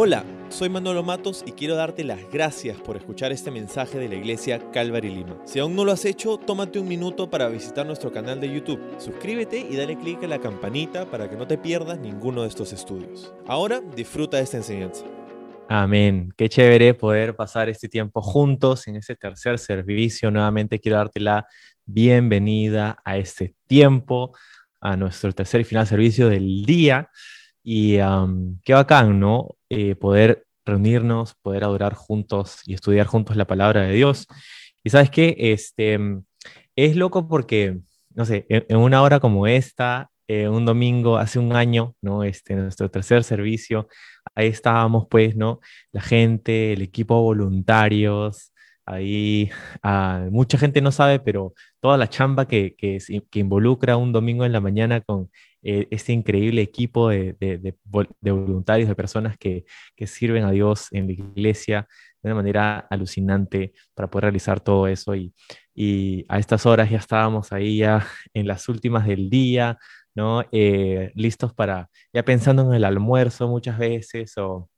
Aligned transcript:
Hola, 0.00 0.24
soy 0.48 0.68
Manolo 0.68 1.02
Matos 1.02 1.42
y 1.44 1.50
quiero 1.50 1.74
darte 1.74 2.04
las 2.04 2.20
gracias 2.30 2.76
por 2.76 2.96
escuchar 2.96 3.32
este 3.32 3.50
mensaje 3.50 3.98
de 3.98 4.08
la 4.08 4.14
iglesia 4.14 4.70
Calvary 4.70 5.12
Lima. 5.12 5.36
Si 5.44 5.58
aún 5.58 5.74
no 5.74 5.84
lo 5.84 5.90
has 5.90 6.04
hecho, 6.04 6.36
tómate 6.36 6.78
un 6.78 6.86
minuto 6.86 7.28
para 7.28 7.48
visitar 7.48 7.84
nuestro 7.84 8.12
canal 8.12 8.40
de 8.40 8.48
YouTube. 8.48 8.80
Suscríbete 8.98 9.58
y 9.58 9.74
dale 9.74 9.98
clic 9.98 10.22
a 10.22 10.28
la 10.28 10.38
campanita 10.38 11.10
para 11.10 11.28
que 11.28 11.34
no 11.34 11.48
te 11.48 11.58
pierdas 11.58 11.98
ninguno 11.98 12.42
de 12.42 12.48
estos 12.48 12.72
estudios. 12.72 13.34
Ahora 13.48 13.80
disfruta 13.80 14.36
de 14.36 14.44
esta 14.44 14.58
enseñanza. 14.58 15.04
Amén. 15.68 16.32
Qué 16.36 16.48
chévere 16.48 16.94
poder 16.94 17.34
pasar 17.34 17.68
este 17.68 17.88
tiempo 17.88 18.22
juntos 18.22 18.86
en 18.86 18.94
este 18.94 19.16
tercer 19.16 19.58
servicio. 19.58 20.30
Nuevamente 20.30 20.78
quiero 20.78 20.98
darte 20.98 21.18
la 21.18 21.44
bienvenida 21.84 22.98
a 23.04 23.16
este 23.16 23.56
tiempo, 23.66 24.30
a 24.80 24.96
nuestro 24.96 25.32
tercer 25.32 25.62
y 25.62 25.64
final 25.64 25.88
servicio 25.88 26.28
del 26.28 26.64
día. 26.64 27.10
Y 27.64 27.96
qué 27.96 28.74
bacán, 28.74 29.18
¿no? 29.18 29.56
Eh, 29.70 29.94
poder 29.96 30.46
reunirnos, 30.64 31.34
poder 31.42 31.64
adorar 31.64 31.94
juntos 31.94 32.60
y 32.66 32.74
estudiar 32.74 33.06
juntos 33.06 33.36
la 33.36 33.46
palabra 33.46 33.82
de 33.82 33.92
Dios. 33.94 34.26
Y 34.84 34.90
sabes 34.90 35.10
qué, 35.10 35.34
este, 35.38 35.98
es 36.76 36.96
loco 36.96 37.28
porque, 37.28 37.78
no 38.14 38.24
sé, 38.24 38.46
en, 38.48 38.76
una 38.76 39.02
hora 39.02 39.20
como 39.20 39.46
esta, 39.46 40.10
eh, 40.28 40.48
un 40.48 40.64
domingo, 40.64 41.18
hace 41.18 41.38
un 41.38 41.54
año, 41.54 41.94
¿no? 42.02 42.24
Este, 42.24 42.54
nuestro 42.54 42.90
tercer 42.90 43.24
servicio, 43.24 43.88
ahí 44.34 44.48
estábamos, 44.48 45.06
pues, 45.10 45.36
¿no? 45.36 45.60
La 45.92 46.00
gente, 46.02 46.72
el 46.74 46.82
equipo 46.82 47.20
voluntarios, 47.22 48.52
ahí 48.86 49.50
ah, 49.82 50.26
mucha 50.30 50.58
gente 50.58 50.80
no 50.80 50.92
sabe, 50.92 51.20
pero 51.20 51.54
toda 51.80 51.96
la 51.98 52.08
chamba 52.08 52.46
que, 52.48 52.74
que, 52.76 52.98
que 53.30 53.38
involucra 53.38 53.96
un 53.96 54.12
domingo 54.12 54.44
en 54.44 54.52
la 54.52 54.60
mañana 54.60 55.00
con 55.02 55.30
eh, 55.62 55.88
este 55.90 56.12
increíble 56.12 56.62
equipo 56.62 57.08
de, 57.08 57.76
voluntarios, 57.84 58.88
de 58.88 58.94
personas 58.94 59.36
que, 59.38 59.64
sirven 60.06 60.44
a 60.44 60.50
Dios 60.50 60.88
en 60.92 61.06
la 61.06 61.12
iglesia 61.12 61.88
de 62.22 62.28
una 62.30 62.36
manera 62.36 62.78
alucinante 62.90 63.72
para 63.94 64.08
poder 64.08 64.24
realizar 64.24 64.60
todo 64.60 64.86
eso. 64.86 65.14
Y, 65.14 65.34
y 65.74 66.24
a 66.28 66.38
estas 66.38 66.66
horas 66.66 66.90
ya 66.90 66.98
estábamos 66.98 67.52
ahí 67.52 67.78
ya 67.78 68.06
en 68.34 68.46
las 68.46 68.68
últimas 68.68 69.06
del 69.06 69.30
día, 69.30 69.78
¿no? 70.14 70.44
Eh, 70.52 71.12
listos 71.14 71.54
para, 71.54 71.90
ya 72.12 72.24
pensando 72.24 72.62
en 72.62 72.74
el 72.74 72.84
almuerzo 72.84 73.48
muchas 73.48 73.78
veces 73.78 74.36
o, 74.38 74.68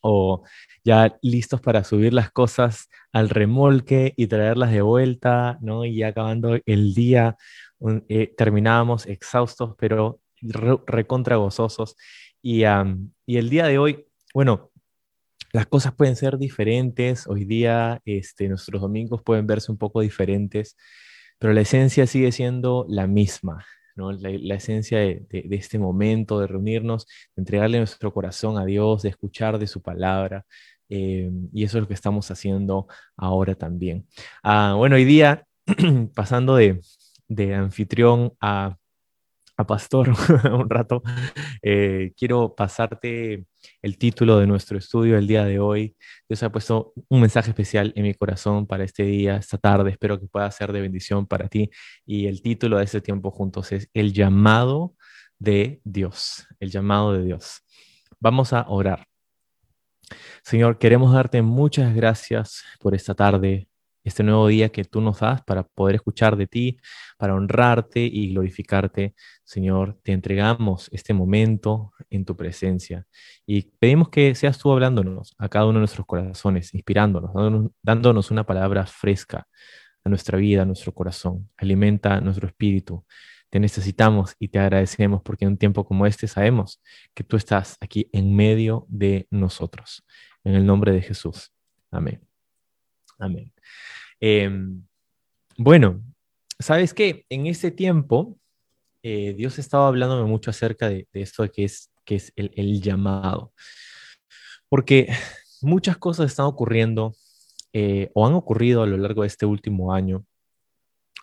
o 0.00 0.42
ya 0.84 1.16
listos 1.22 1.60
para 1.60 1.84
subir 1.84 2.12
las 2.14 2.30
cosas 2.30 2.88
al 3.12 3.28
remolque 3.28 4.14
y 4.16 4.26
traerlas 4.26 4.72
de 4.72 4.82
vuelta, 4.82 5.58
¿no? 5.60 5.84
Y 5.84 5.96
ya 5.96 6.08
acabando 6.08 6.58
el 6.66 6.94
día 6.94 7.36
eh, 8.08 8.34
terminábamos 8.36 9.06
exhaustos, 9.06 9.74
pero 9.78 10.20
recontra 10.86 11.36
gozosos. 11.36 11.96
Y, 12.42 12.62
y, 13.26 13.36
el 13.36 13.50
día 13.50 13.66
de 13.66 13.78
hoy, 13.78 14.06
bueno, 14.34 14.70
las 15.52 15.66
cosas 15.66 15.94
pueden 15.94 16.16
ser 16.16 16.38
diferentes. 16.38 17.26
Hoy 17.26 17.44
día, 17.44 18.00
este, 18.04 18.48
nuestros 18.48 18.80
domingos 18.80 19.22
pueden 19.22 19.46
verse 19.46 19.72
un 19.72 19.78
poco 19.78 20.00
diferentes, 20.00 20.76
pero 21.38 21.52
la 21.52 21.62
esencia 21.62 22.06
sigue 22.06 22.32
siendo 22.32 22.86
la 22.88 23.06
misma. 23.06 23.64
¿no? 23.96 24.12
La, 24.12 24.54
esencia 24.54 24.98
de, 24.98 25.26
este 25.50 25.78
momento, 25.78 26.38
de 26.40 26.46
reunirnos, 26.46 27.06
de 27.34 27.42
entregarle 27.42 27.78
nuestro 27.78 28.12
corazón 28.12 28.58
a 28.58 28.64
Dios, 28.64 29.02
de 29.02 29.10
escuchar 29.10 29.58
de 29.58 29.66
su 29.66 29.82
palabra. 29.82 30.46
Eh, 30.88 31.30
y 31.52 31.64
eso 31.64 31.78
es 31.78 31.82
lo 31.82 31.88
que 31.88 31.94
estamos 31.94 32.30
haciendo 32.30 32.86
ahora 33.16 33.54
también. 33.54 34.06
Ah, 34.42 34.74
bueno, 34.76 34.96
hoy 34.96 35.04
día, 35.04 35.46
pasando 36.14 36.56
de, 36.56 36.80
de 37.30 37.54
anfitrión 37.54 38.32
a, 38.40 38.76
pastor 39.66 40.08
un 40.52 40.70
rato, 40.70 41.02
eh, 41.62 42.12
quiero 42.16 42.54
pasarte 42.54 43.44
el 43.82 43.98
título 43.98 44.38
de 44.38 44.46
nuestro 44.46 44.78
estudio 44.78 45.18
el 45.18 45.26
día 45.26 45.44
de 45.44 45.58
hoy. 45.60 45.94
Dios 46.26 46.42
ha 46.42 46.50
puesto 46.50 46.94
un 47.08 47.20
mensaje 47.20 47.50
especial 47.50 47.92
en 47.94 48.04
mi 48.04 48.14
corazón 48.14 48.66
para 48.66 48.84
este 48.84 49.02
día, 49.02 49.36
esta 49.36 49.58
tarde. 49.58 49.90
Espero 49.90 50.18
que 50.18 50.26
pueda 50.28 50.50
ser 50.50 50.72
de 50.72 50.80
bendición 50.80 51.26
para 51.26 51.48
ti. 51.48 51.70
Y 52.06 52.26
el 52.26 52.40
título 52.40 52.78
de 52.78 52.84
este 52.84 53.02
tiempo 53.02 53.30
juntos 53.30 53.70
es 53.72 53.90
El 53.92 54.14
llamado 54.14 54.94
de 55.38 55.82
Dios. 55.84 56.46
El 56.58 56.70
llamado 56.70 57.12
de 57.12 57.24
Dios. 57.24 57.62
Vamos 58.18 58.54
a 58.54 58.64
orar. 58.66 59.06
Señor, 60.42 60.78
queremos 60.78 61.12
darte 61.12 61.42
muchas 61.42 61.94
gracias 61.94 62.64
por 62.80 62.94
esta 62.94 63.14
tarde, 63.14 63.68
este 64.04 64.22
nuevo 64.22 64.46
día 64.48 64.70
que 64.70 64.84
tú 64.84 65.00
nos 65.00 65.20
das 65.20 65.42
para 65.42 65.62
poder 65.64 65.96
escuchar 65.96 66.36
de 66.36 66.46
ti, 66.46 66.78
para 67.18 67.34
honrarte 67.34 68.00
y 68.00 68.32
glorificarte. 68.32 69.14
Señor, 69.44 69.98
te 70.02 70.12
entregamos 70.12 70.88
este 70.92 71.12
momento 71.12 71.92
en 72.08 72.24
tu 72.24 72.36
presencia 72.36 73.06
y 73.46 73.62
pedimos 73.78 74.08
que 74.08 74.34
seas 74.34 74.58
tú 74.58 74.72
hablándonos 74.72 75.34
a 75.38 75.48
cada 75.48 75.66
uno 75.66 75.74
de 75.74 75.80
nuestros 75.80 76.06
corazones, 76.06 76.74
inspirándonos, 76.74 77.32
dándonos, 77.82 78.30
una 78.30 78.44
palabra 78.44 78.86
fresca 78.86 79.46
a 80.04 80.08
nuestra 80.08 80.38
vida, 80.38 80.62
a 80.62 80.66
nuestro 80.66 80.92
corazón. 80.92 81.50
Alimenta 81.56 82.20
nuestro 82.20 82.46
espíritu. 82.48 83.04
Te 83.50 83.58
necesitamos 83.58 84.36
y 84.38 84.48
te 84.48 84.60
agradecemos 84.60 85.22
porque 85.22 85.44
en 85.44 85.52
un 85.52 85.58
tiempo 85.58 85.84
como 85.84 86.06
este 86.06 86.28
sabemos 86.28 86.80
que 87.14 87.24
tú 87.24 87.36
estás 87.36 87.76
aquí 87.80 88.08
en 88.12 88.34
medio 88.34 88.86
de 88.88 89.26
nosotros. 89.30 90.04
En 90.44 90.54
el 90.54 90.64
nombre 90.64 90.92
de 90.92 91.02
Jesús. 91.02 91.52
Amén. 91.90 92.29
Amén. 93.20 93.52
Em, 94.18 94.82
bueno, 95.56 96.02
¿sabes 96.58 96.94
qué? 96.94 97.26
En 97.28 97.46
ese 97.46 97.70
tiempo, 97.70 98.38
eh, 99.02 99.34
Dios 99.36 99.58
estaba 99.58 99.88
hablándome 99.88 100.28
mucho 100.28 100.50
acerca 100.50 100.88
de, 100.88 101.06
esto 101.12 101.42
de 101.42 101.50
que 101.50 101.64
es, 101.64 101.90
que 102.04 102.16
es 102.16 102.32
el, 102.34 102.80
llamado. 102.80 103.52
Porque 104.68 105.08
muchas 105.60 105.98
cosas 105.98 106.30
están 106.30 106.46
ocurriendo 106.46 107.14
eh, 107.72 108.10
o 108.14 108.26
han 108.26 108.32
ocurrido 108.32 108.82
a 108.82 108.86
lo 108.86 108.96
largo 108.96 109.22
de 109.22 109.28
este 109.28 109.46
último 109.46 109.92
año 109.92 110.24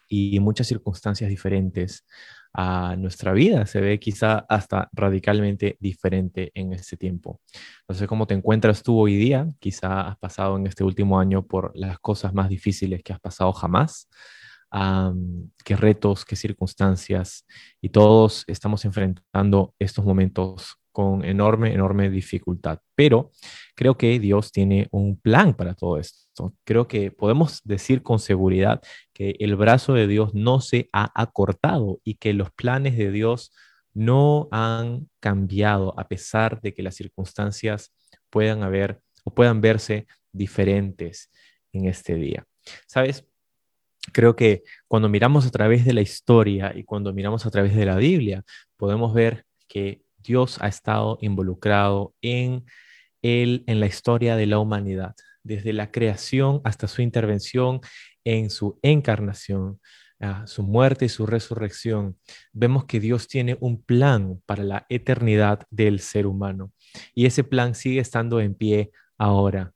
y 0.07 0.39
muchas 0.39 0.67
circunstancias 0.67 1.29
diferentes 1.29 2.05
a 2.53 2.95
nuestra 2.97 3.33
vida. 3.33 3.65
Se 3.65 3.81
ve 3.81 3.99
quizá 3.99 4.45
hasta 4.49 4.89
radicalmente 4.93 5.77
diferente 5.79 6.51
en 6.55 6.73
este 6.73 6.97
tiempo. 6.97 7.39
No 7.87 7.95
sé 7.95 8.07
cómo 8.07 8.27
te 8.27 8.33
encuentras 8.33 8.83
tú 8.83 8.99
hoy 8.99 9.15
día. 9.15 9.47
Quizá 9.59 10.01
has 10.01 10.17
pasado 10.17 10.57
en 10.57 10.67
este 10.67 10.83
último 10.83 11.19
año 11.19 11.45
por 11.45 11.71
las 11.75 11.99
cosas 11.99 12.33
más 12.33 12.49
difíciles 12.49 13.01
que 13.03 13.13
has 13.13 13.19
pasado 13.19 13.53
jamás. 13.53 14.07
qué 15.63 15.75
retos, 15.75 16.25
qué 16.25 16.35
circunstancias. 16.35 17.45
Y 17.81 17.89
todos 17.89 18.43
estamos 18.47 18.85
enfrentando 18.85 19.73
estos 19.79 20.05
momentos 20.05 20.77
con 20.97 21.23
enorme, 21.23 21.75
enorme 21.75 22.09
dificultad. 22.09 22.79
Pero 22.95 23.29
creo 23.75 23.99
que 23.99 24.17
Dios 24.19 24.51
tiene 24.51 24.87
un 24.89 25.15
plan 25.15 25.53
para 25.53 25.75
todo 25.75 25.99
esto. 25.99 26.55
Creo 26.63 26.87
que 26.87 27.11
podemos 27.11 27.61
decir 27.63 28.01
con 28.01 28.17
seguridad 28.17 28.81
que 29.17 29.35
el 29.39 29.55
brazo 29.55 29.95
de 29.95 30.05
Dios 30.05 30.35
no 30.35 30.61
se 30.61 30.91
ha 30.93 31.11
acortado 31.19 31.99
y 32.03 32.17
que 32.17 32.33
los 32.33 32.51
planes 32.51 32.95
de 32.95 33.09
Dios 33.09 33.51
no 33.95 34.47
han 34.51 35.09
cambiado 35.19 35.99
a 35.99 36.07
pesar 36.07 36.61
de 36.61 36.75
que 36.75 36.83
las 36.83 36.93
circunstancias 36.93 37.91
puedan 38.29 38.61
haber 38.61 39.01
o 39.23 39.33
puedan 39.33 39.59
verse 39.59 40.05
diferentes 40.31 41.31
en 41.73 41.87
este 41.87 42.13
día. 42.13 42.45
¿Sabes? 42.85 43.25
Creo 44.13 44.35
que 44.35 44.61
cuando 44.87 45.09
miramos 45.09 45.47
a 45.47 45.49
través 45.49 45.83
de 45.83 45.93
la 45.93 46.01
historia 46.01 46.71
y 46.75 46.83
cuando 46.83 47.11
miramos 47.11 47.43
a 47.47 47.49
través 47.49 47.75
de 47.75 47.87
la 47.87 47.95
Biblia, 47.95 48.43
podemos 48.75 49.15
ver 49.15 49.45
que 49.67 50.03
Dios 50.19 50.59
ha 50.61 50.67
estado 50.67 51.17
involucrado 51.21 52.13
en, 52.21 52.65
el, 53.23 53.63
en 53.65 53.79
la 53.79 53.87
historia 53.87 54.35
de 54.35 54.45
la 54.45 54.59
humanidad, 54.59 55.15
desde 55.47 55.73
la 55.73 55.91
creación 55.91 56.61
hasta 56.63 56.87
su 56.87 57.01
intervención 57.01 57.79
en 58.23 58.49
su 58.49 58.77
encarnación, 58.81 59.79
su 60.45 60.63
muerte 60.63 61.05
y 61.05 61.09
su 61.09 61.25
resurrección. 61.25 62.17
Vemos 62.51 62.85
que 62.85 62.99
Dios 62.99 63.27
tiene 63.27 63.57
un 63.59 63.81
plan 63.81 64.41
para 64.45 64.63
la 64.63 64.85
eternidad 64.89 65.61
del 65.69 65.99
ser 65.99 66.27
humano 66.27 66.71
y 67.15 67.25
ese 67.25 67.43
plan 67.43 67.75
sigue 67.75 68.01
estando 68.01 68.41
en 68.41 68.55
pie 68.55 68.91
ahora. 69.17 69.71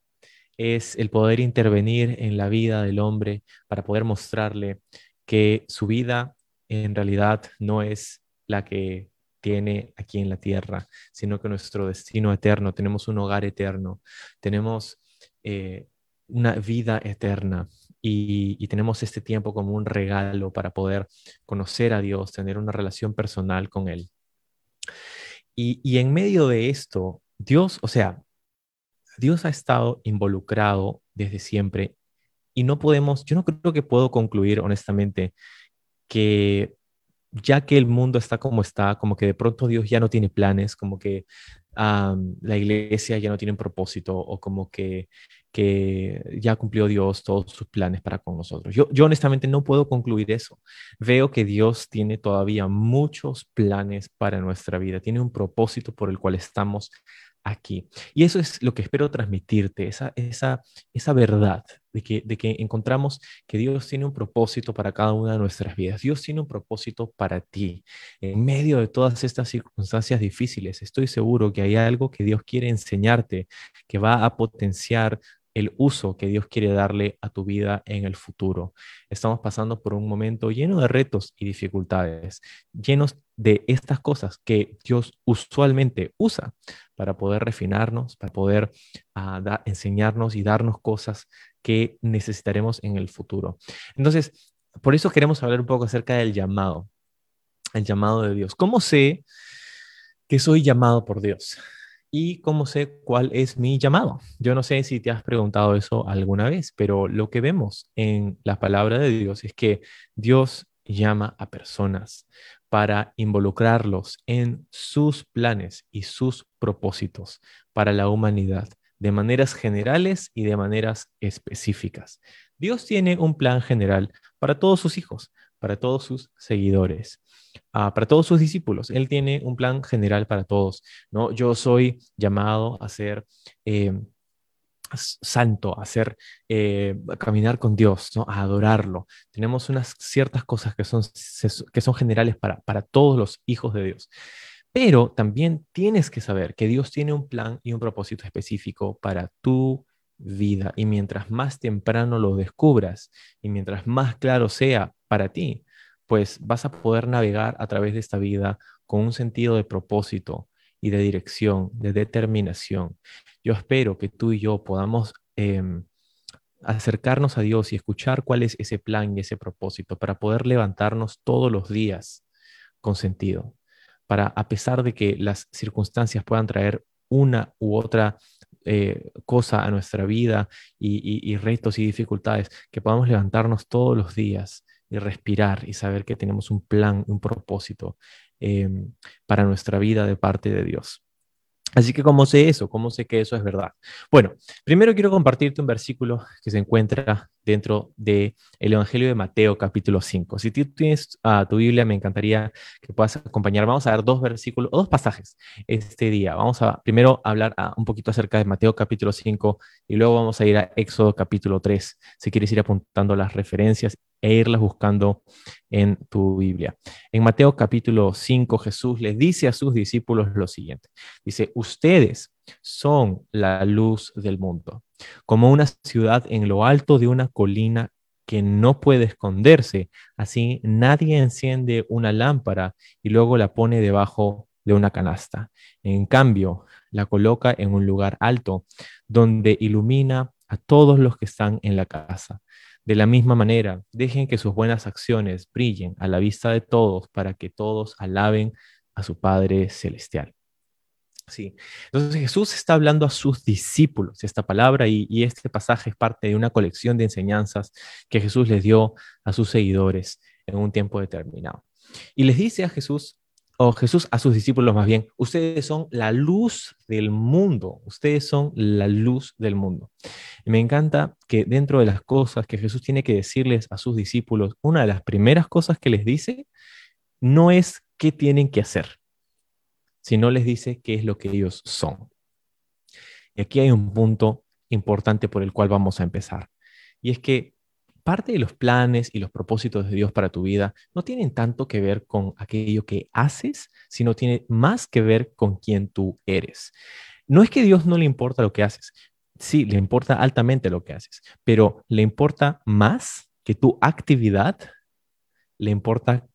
Es 0.58 0.96
el 0.98 1.10
poder 1.10 1.40
intervenir 1.40 2.16
en 2.20 2.38
la 2.38 2.50
vida 2.50 2.84
del 2.84 3.00
hombre 3.00 3.44
para 3.68 3.84
poder 3.84 4.04
mostrarle 4.04 4.82
que 5.26 5.66
su 5.68 5.88
vida 5.88 6.36
en 6.68 6.94
realidad 6.94 7.44
no 7.60 7.82
es 7.82 8.22
la 8.48 8.66
que 8.66 9.10
tiene 9.42 9.94
aquí 9.98 10.20
en 10.20 10.30
la 10.30 10.38
tierra, 10.38 10.88
sino 11.12 11.40
que 11.42 11.50
nuestro 11.50 11.88
destino 11.88 12.32
eterno, 12.32 12.74
tenemos 12.74 13.08
un 13.08 13.18
hogar 13.18 13.44
eterno, 13.44 14.02
tenemos 14.40 15.01
eh, 15.44 15.88
una 16.28 16.56
vida 16.56 17.00
eterna 17.04 17.68
y, 18.02 18.68
tenemos 18.68 19.04
este 19.04 19.22
tiempo 19.22 19.54
como 19.54 19.74
un 19.74 19.86
regalo 19.86 20.52
para 20.52 20.72
poder 20.72 21.08
conocer 21.46 21.94
a 21.94 22.02
Dios, 22.02 22.32
tener 22.32 22.58
una 22.58 22.72
relación 22.72 23.14
personal 23.14 23.70
con 23.70 23.90
Él. 23.90 24.10
Y, 25.56 25.82
y 25.84 25.98
en 25.98 26.14
medio 26.14 26.48
de 26.48 26.70
esto, 26.70 27.22
Dios, 27.38 27.80
o 27.82 27.88
sea, 27.88 28.22
Dios 29.18 29.46
ha 29.46 29.50
estado 29.50 30.02
involucrado 30.04 31.02
desde 31.14 31.40
siempre 31.40 31.96
y 32.54 32.64
no 32.64 32.80
podemos, 32.80 33.26
yo 33.26 33.36
no 33.36 33.46
creo 33.46 33.74
que 33.74 33.84
puedo 33.84 34.10
concluir 34.12 34.62
honestamente 34.62 35.34
que 36.08 36.74
ya 37.32 37.66
que 37.66 37.78
el 37.78 37.86
mundo 37.86 38.20
está 38.20 38.38
como 38.38 38.62
está, 38.62 38.96
como 38.96 39.16
que 39.16 39.26
de 39.28 39.34
pronto 39.34 39.68
Dios 39.68 39.90
ya 39.90 40.00
no 40.00 40.10
tiene 40.10 40.30
planes, 40.30 40.76
como 40.76 41.00
que 41.00 41.26
la 41.76 42.58
iglesia 42.58 43.18
ya 43.18 43.30
no 43.30 43.38
tiene 43.38 43.52
un 43.52 43.58
propósito 43.58 44.18
o 44.18 44.40
como 44.40 44.70
que, 44.70 45.10
que 45.52 46.22
ya 46.42 46.56
cumplió 46.56 46.88
Dios 46.88 47.24
todos 47.24 47.52
sus 47.52 47.68
planes 47.68 48.02
para 48.02 48.20
con 48.20 48.38
nosotros. 48.38 48.74
Yo, 48.74 48.90
yo 48.92 49.06
honestamente 49.06 49.48
no 49.48 49.64
puedo 49.64 49.88
concluir 49.88 50.32
eso. 50.32 50.60
Veo 51.00 51.32
que 51.32 51.46
Dios 51.46 51.90
tiene 51.90 52.18
todavía 52.18 52.68
muchos 52.68 53.46
planes 53.54 54.10
para 54.18 54.40
nuestra 54.42 54.78
vida, 54.78 55.00
tiene 55.00 55.20
un 55.20 55.32
propósito 55.32 55.94
por 55.94 56.10
el 56.10 56.20
cual 56.20 56.36
estamos 56.36 56.92
aquí. 57.44 57.90
Y 58.14 58.24
eso 58.24 58.40
es 58.40 58.62
lo 58.62 58.74
que 58.74 58.84
espero 58.84 59.10
transmitirte, 59.12 59.88
esa, 59.88 60.14
esa, 60.16 60.62
esa 60.94 61.14
verdad 61.14 61.64
de 61.94 62.02
que, 62.04 62.56
encontramos 62.60 63.20
que 63.48 63.58
Dios 63.58 63.88
tiene 63.88 64.06
un 64.06 64.14
propósito 64.14 64.74
para 64.74 64.92
cada 64.92 65.14
una 65.14 65.34
de 65.34 65.40
nuestras 65.40 65.76
vidas. 65.76 66.02
Dios 66.02 66.22
tiene 66.22 66.42
un 66.42 66.48
propósito 66.48 67.12
para 67.16 67.42
ti. 67.42 67.84
En 68.20 68.44
medio 68.44 68.80
de 68.80 68.88
todas 68.88 69.24
estas 69.24 69.50
circunstancias 69.50 70.20
difíciles, 70.20 70.82
estoy 70.82 71.08
seguro 71.08 71.54
que 71.54 71.62
hay 71.62 71.76
algo 71.76 72.12
que 72.12 72.24
Dios 72.24 72.42
quiere 72.44 72.70
enseñarte, 72.70 73.48
que 73.88 73.98
va 73.98 74.26
a 74.26 74.38
potenciar 74.38 75.20
el 75.54 75.74
uso 75.78 76.18
que 76.18 76.28
Dios 76.28 76.48
quiere 76.48 76.72
darle 76.72 77.18
a 77.22 77.30
tu 77.30 77.44
vida 77.44 77.84
en 77.86 78.06
el 78.06 78.16
futuro. 78.16 78.74
Estamos 79.10 79.40
pasando 79.40 79.82
por 79.82 79.94
un 79.94 80.08
momento 80.08 80.52
lleno 80.52 80.80
de 80.80 80.88
retos 80.88 81.34
y 81.38 81.46
dificultades, 81.46 82.42
llenos 82.74 83.18
de 83.36 83.64
estas 83.68 84.00
cosas 84.00 84.38
que 84.44 84.78
Dios 84.84 85.14
usualmente 85.26 86.14
usa 86.18 86.54
para 86.96 87.18
poder 87.18 87.44
refinarnos, 87.44 88.16
para 88.16 88.32
poder 88.32 88.72
ah, 89.16 89.62
enseñarnos 89.66 90.36
y 90.36 90.44
darnos 90.44 90.80
cosas 90.80 91.28
que 91.62 91.98
necesitaremos 92.02 92.80
en 92.84 92.98
el 92.98 93.10
futuro. 93.10 93.58
Entonces, 93.96 94.56
por 94.82 94.96
eso 94.96 95.10
queremos 95.10 95.44
hablar 95.44 95.60
un 95.60 95.66
poco 95.66 95.86
acerca 95.86 96.16
del 96.16 96.34
llamado, 96.34 96.90
el 97.74 97.84
llamado 97.84 98.22
de 98.24 98.36
Dios. 98.36 98.56
¿Cómo 98.56 98.80
sé 98.80 99.26
que 100.28 100.40
soy 100.40 100.62
llamado 100.62 101.06
por 101.06 101.22
Dios? 101.22 101.58
¿Y 102.10 102.42
cómo 102.42 102.66
sé 102.66 103.00
cuál 103.06 103.30
es 103.34 103.58
mi 103.58 103.80
llamado? 103.80 104.20
Yo 104.38 104.54
no 104.54 104.64
sé 104.64 104.84
si 104.84 105.00
te 105.00 105.12
has 105.12 105.24
preguntado 105.24 105.76
eso 105.76 106.08
alguna 106.08 106.50
vez, 106.50 106.74
pero 106.76 107.08
lo 107.08 107.30
que 107.30 107.40
vemos 107.40 107.90
en 107.96 108.38
la 108.44 108.60
palabra 108.60 109.00
de 109.00 109.10
Dios 109.10 109.44
es 109.46 109.54
que 109.54 109.82
Dios 110.16 110.68
llama 110.84 111.36
a 111.38 111.50
personas 111.50 112.28
para 112.70 113.14
involucrarlos 113.16 114.18
en 114.26 114.68
sus 114.72 115.26
planes 115.26 115.86
y 115.92 116.04
sus 116.04 116.48
propósitos 116.60 117.40
para 117.74 117.94
la 117.94 118.10
humanidad, 118.10 118.70
de 119.02 119.12
maneras 119.12 119.56
generales 119.56 120.30
y 120.36 120.44
de 120.44 120.56
maneras 120.56 121.10
específicas. 121.20 122.22
Dios 122.60 122.86
tiene 122.86 123.18
un 123.18 123.36
plan 123.36 123.60
general 123.60 124.14
para 124.38 124.60
todos 124.60 124.80
sus 124.80 125.00
hijos, 125.00 125.34
para 125.58 125.76
todos 125.76 126.04
sus 126.04 126.30
seguidores. 126.38 127.20
Ah, 127.74 127.96
para 127.96 128.06
todos 128.06 128.28
sus 128.28 128.40
discípulos. 128.40 128.92
Él 128.92 129.10
tiene 129.10 129.42
un 129.44 129.56
plan 129.56 129.84
general 129.84 130.28
para 130.28 130.44
todos. 130.44 130.84
¿no? 131.10 131.32
Yo 131.32 131.56
soy 131.56 132.00
llamado 132.16 132.82
a 132.82 132.90
ser 132.90 133.26
eh, 133.66 134.00
santo, 134.94 135.80
a 135.80 135.86
ser, 135.86 136.16
eh, 136.48 136.96
caminar 137.18 137.58
con 137.58 137.76
Dios, 137.76 138.12
¿no? 138.16 138.26
a 138.30 138.42
adorarlo. 138.42 139.08
Tenemos 139.32 139.68
unas 139.70 139.96
ciertas 139.98 140.44
cosas 140.44 140.76
que 140.76 140.84
son, 140.84 141.02
que 141.74 141.82
son 141.82 141.96
generales 141.96 142.38
para, 142.38 142.60
para 142.62 142.84
todos 142.84 143.18
los 143.18 143.42
hijos 143.48 143.74
de 143.74 143.84
Dios. 143.84 144.10
Pero 144.74 145.12
también 145.12 145.66
tienes 145.74 146.10
que 146.10 146.22
saber 146.22 146.56
que 146.56 146.68
Dios 146.68 146.92
tiene 146.92 147.14
un 147.14 147.28
plan 147.28 147.60
y 147.64 147.74
un 147.74 147.80
propósito 147.80 148.24
específico 148.26 148.98
para 149.02 149.32
tu 149.42 149.86
vida. 150.18 150.74
Y 150.76 150.86
mientras 150.86 151.30
más 151.30 151.60
temprano 151.60 152.20
lo 152.20 152.36
descubras 152.36 153.12
y 153.42 153.50
mientras 153.50 153.86
más 153.88 154.16
claro 154.18 154.48
sea 154.50 154.94
para 155.08 155.30
ti, 155.30 155.66
pues 156.08 156.40
vas 156.42 156.66
a 156.66 156.72
poder 156.72 157.08
navegar 157.08 157.56
a 157.60 157.68
través 157.68 157.94
de 157.94 158.00
esta 158.00 158.18
vida 158.18 158.58
con 158.86 159.02
un 159.02 159.14
sentido 159.14 159.56
de 159.56 159.64
propósito 159.64 160.50
y 160.80 160.90
de 160.90 160.98
dirección, 161.00 161.70
de 161.74 161.94
determinación. 161.94 162.98
Yo 163.44 163.54
espero 163.54 163.98
que 163.98 164.10
tú 164.10 164.32
y 164.34 164.40
yo 164.40 164.64
podamos 164.64 165.14
em, 165.36 165.86
acercarnos 166.64 167.38
a 167.38 167.42
Dios 167.42 167.74
y 167.74 167.76
escuchar 167.76 168.24
cuál 168.24 168.44
es 168.44 168.56
ese 168.60 168.80
plan 168.80 169.18
y 169.18 169.22
ese 169.22 169.38
propósito 169.38 169.98
para 169.98 170.20
poder 170.20 170.46
levantarnos 170.48 171.22
todos 171.24 171.52
los 171.52 171.70
días 171.70 172.26
con 172.82 172.96
sentido, 172.96 173.56
para 174.12 174.26
a 174.28 174.50
pesar 174.50 174.84
de 174.84 174.94
que 174.94 175.16
las 175.18 175.48
circunstancias 175.54 176.26
puedan 176.26 176.46
traer 176.46 176.84
una 177.10 177.54
u 177.60 177.78
otra 177.78 178.18
eh, 178.66 179.10
cosa 179.24 179.64
a 179.64 179.72
nuestra 179.72 180.06
vida 180.06 180.50
y 180.78 181.38
retos 181.38 181.80
y 181.80 181.86
dificultades, 181.86 182.50
que 182.70 182.82
podamos 182.82 183.08
levantarnos 183.08 183.70
todos 183.70 183.96
los 183.96 184.14
días 184.14 184.66
y 184.90 184.98
respirar 184.98 185.64
y 185.66 185.72
saber 185.72 186.04
que 186.04 186.18
tenemos 186.18 186.52
un 186.52 186.60
plan, 186.60 187.06
un 187.08 187.22
propósito 187.22 187.98
em, 188.42 188.92
para 189.26 189.46
nuestra 189.46 189.80
vida 189.80 190.06
de 190.06 190.18
parte 190.18 190.50
de 190.50 190.66
Dios. 190.66 191.06
Así 191.76 191.94
que, 191.94 192.04
¿cómo 192.04 192.26
sé 192.26 192.50
eso? 192.50 192.70
¿Cómo 192.70 192.90
sé 192.90 193.06
que 193.06 193.22
eso 193.22 193.36
es 193.36 193.44
verdad? 193.44 193.72
Bueno, 194.12 194.34
primero 194.66 194.94
quiero 194.94 195.10
compartirte 195.10 195.62
un 195.62 195.68
versículo 195.68 196.26
que 196.44 196.52
se 196.52 196.58
encuentra 196.58 197.30
dentro 197.44 197.92
del 197.96 198.36
el 198.60 198.74
Evangelio 198.74 199.08
de 199.08 199.16
Mateo, 199.16 199.58
capítulo 199.58 200.02
5. 200.02 200.38
Si 200.40 200.52
tú 200.52 200.66
tienes 200.66 201.18
uh, 201.24 201.46
tu 201.48 201.58
Biblia, 201.58 201.86
me 201.86 201.96
encantaría 201.96 202.52
que 202.82 202.94
puedas 202.94 203.18
acompañar. 203.18 203.66
Vamos 203.66 203.88
a 203.88 203.92
ver 203.92 204.04
dos 204.04 204.22
versículos, 204.22 204.70
dos 204.72 204.90
pasajes 204.90 205.38
este 205.68 206.10
día. 206.10 206.36
Vamos 206.36 206.62
a 206.62 206.82
primero 206.84 207.22
hablar 207.24 207.54
uh, 207.58 207.72
un 207.78 207.86
poquito 207.86 208.12
acerca 208.12 208.38
de 208.38 208.46
Mateo, 208.46 208.76
capítulo 208.76 209.12
5, 209.12 209.60
y 209.88 209.96
luego 209.96 210.16
vamos 210.16 210.42
a 210.42 210.46
ir 210.46 210.58
a 210.58 210.72
Éxodo, 210.76 211.16
capítulo 211.16 211.60
3. 211.62 211.98
Si 212.18 212.32
quieres 212.32 212.52
ir 212.52 212.60
apuntando 212.60 213.16
las 213.16 213.34
referencias 213.34 213.98
e 214.22 214.34
irlas 214.34 214.62
buscando 214.62 215.24
en 215.70 215.98
tu 216.10 216.38
Biblia. 216.38 216.78
En 217.12 217.24
Mateo 217.24 217.56
capítulo 217.56 218.14
5, 218.14 218.58
Jesús 218.60 219.02
les 219.02 219.18
dice 219.18 219.48
a 219.48 219.54
sus 219.54 219.74
discípulos 219.74 220.30
lo 220.36 220.48
siguiente. 220.48 220.90
Dice, 221.26 221.52
ustedes 221.56 222.34
son 222.62 223.28
la 223.32 223.66
luz 223.66 224.14
del 224.16 224.38
mundo, 224.38 224.84
como 225.26 225.52
una 225.52 225.66
ciudad 225.84 226.26
en 226.30 226.48
lo 226.48 226.66
alto 226.66 227.00
de 227.00 227.08
una 227.08 227.28
colina 227.28 227.90
que 228.26 228.42
no 228.42 228.80
puede 228.80 229.06
esconderse. 229.06 229.90
Así 230.16 230.62
nadie 230.64 231.18
enciende 231.18 231.86
una 231.90 232.14
lámpara 232.14 232.76
y 233.04 233.10
luego 233.10 233.38
la 233.38 233.54
pone 233.54 233.82
debajo 233.82 234.48
de 234.64 234.74
una 234.74 234.92
canasta. 234.92 235.50
En 235.84 236.06
cambio, 236.06 236.66
la 236.92 237.06
coloca 237.08 237.54
en 237.58 237.74
un 237.74 237.86
lugar 237.86 238.18
alto 238.20 238.66
donde 239.08 239.58
ilumina 239.60 240.32
a 240.48 240.58
todos 240.58 241.00
los 241.00 241.18
que 241.18 241.26
están 241.26 241.60
en 241.62 241.76
la 241.76 241.86
casa. 241.86 242.42
De 242.86 242.96
la 242.96 243.06
misma 243.06 243.36
manera, 243.36 243.84
dejen 243.92 244.28
que 244.28 244.38
sus 244.38 244.54
buenas 244.54 244.88
acciones 244.88 245.48
brillen 245.54 245.96
a 246.00 246.08
la 246.08 246.20
vista 246.20 246.50
de 246.52 246.62
todos 246.62 247.08
para 247.10 247.34
que 247.34 247.50
todos 247.50 247.96
alaben 248.00 248.54
a 248.96 249.04
su 249.04 249.20
Padre 249.20 249.70
Celestial. 249.70 250.34
Sí. 251.28 251.56
Entonces 251.86 252.20
Jesús 252.20 252.54
está 252.54 252.74
hablando 252.74 253.06
a 253.06 253.10
sus 253.10 253.46
discípulos 253.46 254.24
esta 254.24 254.44
palabra 254.44 254.88
y, 254.88 255.08
y, 255.10 255.24
este 255.24 255.50
pasaje 255.50 255.92
es 255.92 255.96
parte 255.96 256.28
de 256.28 256.36
una 256.36 256.50
colección 256.50 256.98
de 256.98 257.06
enseñanzas 257.06 257.72
que 258.10 258.20
Jesús 258.20 258.50
les 258.50 258.64
dio 258.64 258.96
a 259.24 259.32
sus 259.32 259.50
seguidores 259.50 260.20
en 260.46 260.58
un 260.58 260.72
tiempo 260.72 261.00
determinado. 261.00 261.64
Y 262.16 262.24
les 262.24 262.38
dice 262.38 262.64
a 262.64 262.70
Jesús, 262.70 263.21
o 263.64 263.74
Jesús 263.74 264.08
a 264.10 264.18
sus 264.18 264.34
discípulos 264.34 264.74
más 264.74 264.88
bien, 264.88 265.08
ustedes 265.18 265.68
son 265.68 265.88
la 265.92 266.12
luz 266.12 266.76
del 266.88 267.12
mundo, 267.12 267.80
ustedes 267.86 268.28
son 268.28 268.52
la 268.56 268.88
luz 268.88 269.36
del 269.38 269.54
mundo. 269.54 269.92
Me 270.46 270.60
encanta 270.60 271.16
que 271.28 271.46
dentro 271.46 271.80
de 271.80 271.86
las 271.86 272.02
cosas 272.02 272.48
que 272.48 272.58
Jesús 272.58 272.82
tiene 272.82 273.04
que 273.04 273.14
decirles 273.14 273.68
a 273.70 273.78
sus 273.78 273.96
discípulos, 273.96 274.56
una 274.62 274.82
de 274.82 274.88
las 274.88 275.04
primeras 275.04 275.48
cosas 275.48 275.78
que 275.78 275.92
les 275.92 276.04
dice 276.06 276.48
no 277.20 277.52
es 277.52 277.84
qué 277.98 278.12
tienen 278.12 278.50
que 278.50 278.62
hacer, 278.62 278.98
sino 280.02 280.32
les 280.32 280.44
dice 280.44 280.82
qué 280.82 280.96
es 280.96 281.06
lo 281.06 281.20
que 281.20 281.30
ellos 281.30 281.62
son. 281.64 282.10
Y 283.36 283.42
aquí 283.42 283.60
hay 283.60 283.70
un 283.70 283.94
punto 283.94 284.44
importante 284.70 285.30
por 285.30 285.44
el 285.44 285.54
cual 285.54 285.70
vamos 285.70 286.00
a 286.00 286.04
empezar. 286.04 286.50
Y 287.00 287.12
es 287.12 287.20
que 287.20 287.54
parte 288.02 288.32
de 288.32 288.40
los 288.40 288.54
planes 288.54 289.10
y 289.14 289.20
los 289.20 289.32
propósitos 289.32 289.90
de 289.90 289.96
Dios 289.96 290.12
para 290.12 290.30
tu 290.30 290.44
vida 290.44 290.74
no 290.94 291.04
tienen 291.04 291.34
tanto 291.34 291.68
que 291.68 291.82
ver 291.82 292.06
con 292.06 292.34
aquello 292.38 292.86
que 292.86 293.10
haces, 293.14 293.70
sino 293.90 294.16
tiene 294.16 294.46
más 294.50 294.88
que 294.88 295.02
ver 295.02 295.34
con 295.36 295.58
quién 295.58 295.88
tú 295.88 296.20
eres. 296.26 296.72
No 297.28 297.44
es 297.44 297.50
que 297.50 297.64
Dios 297.64 297.86
no 297.86 297.98
le 297.98 298.06
importa 298.06 298.42
lo 298.42 298.54
que 298.54 298.64
haces, 298.64 298.92
sí, 299.40 299.66
le 299.66 299.78
importa 299.78 300.16
altamente 300.16 300.70
lo 300.70 300.84
que 300.84 300.94
haces, 300.94 301.22
pero 301.44 301.84
le 301.88 302.02
importa 302.02 302.62
más 302.66 303.30
que 303.44 303.56
tu 303.56 303.78
actividad, 303.82 304.58
le 305.58 305.72
importa 305.72 306.28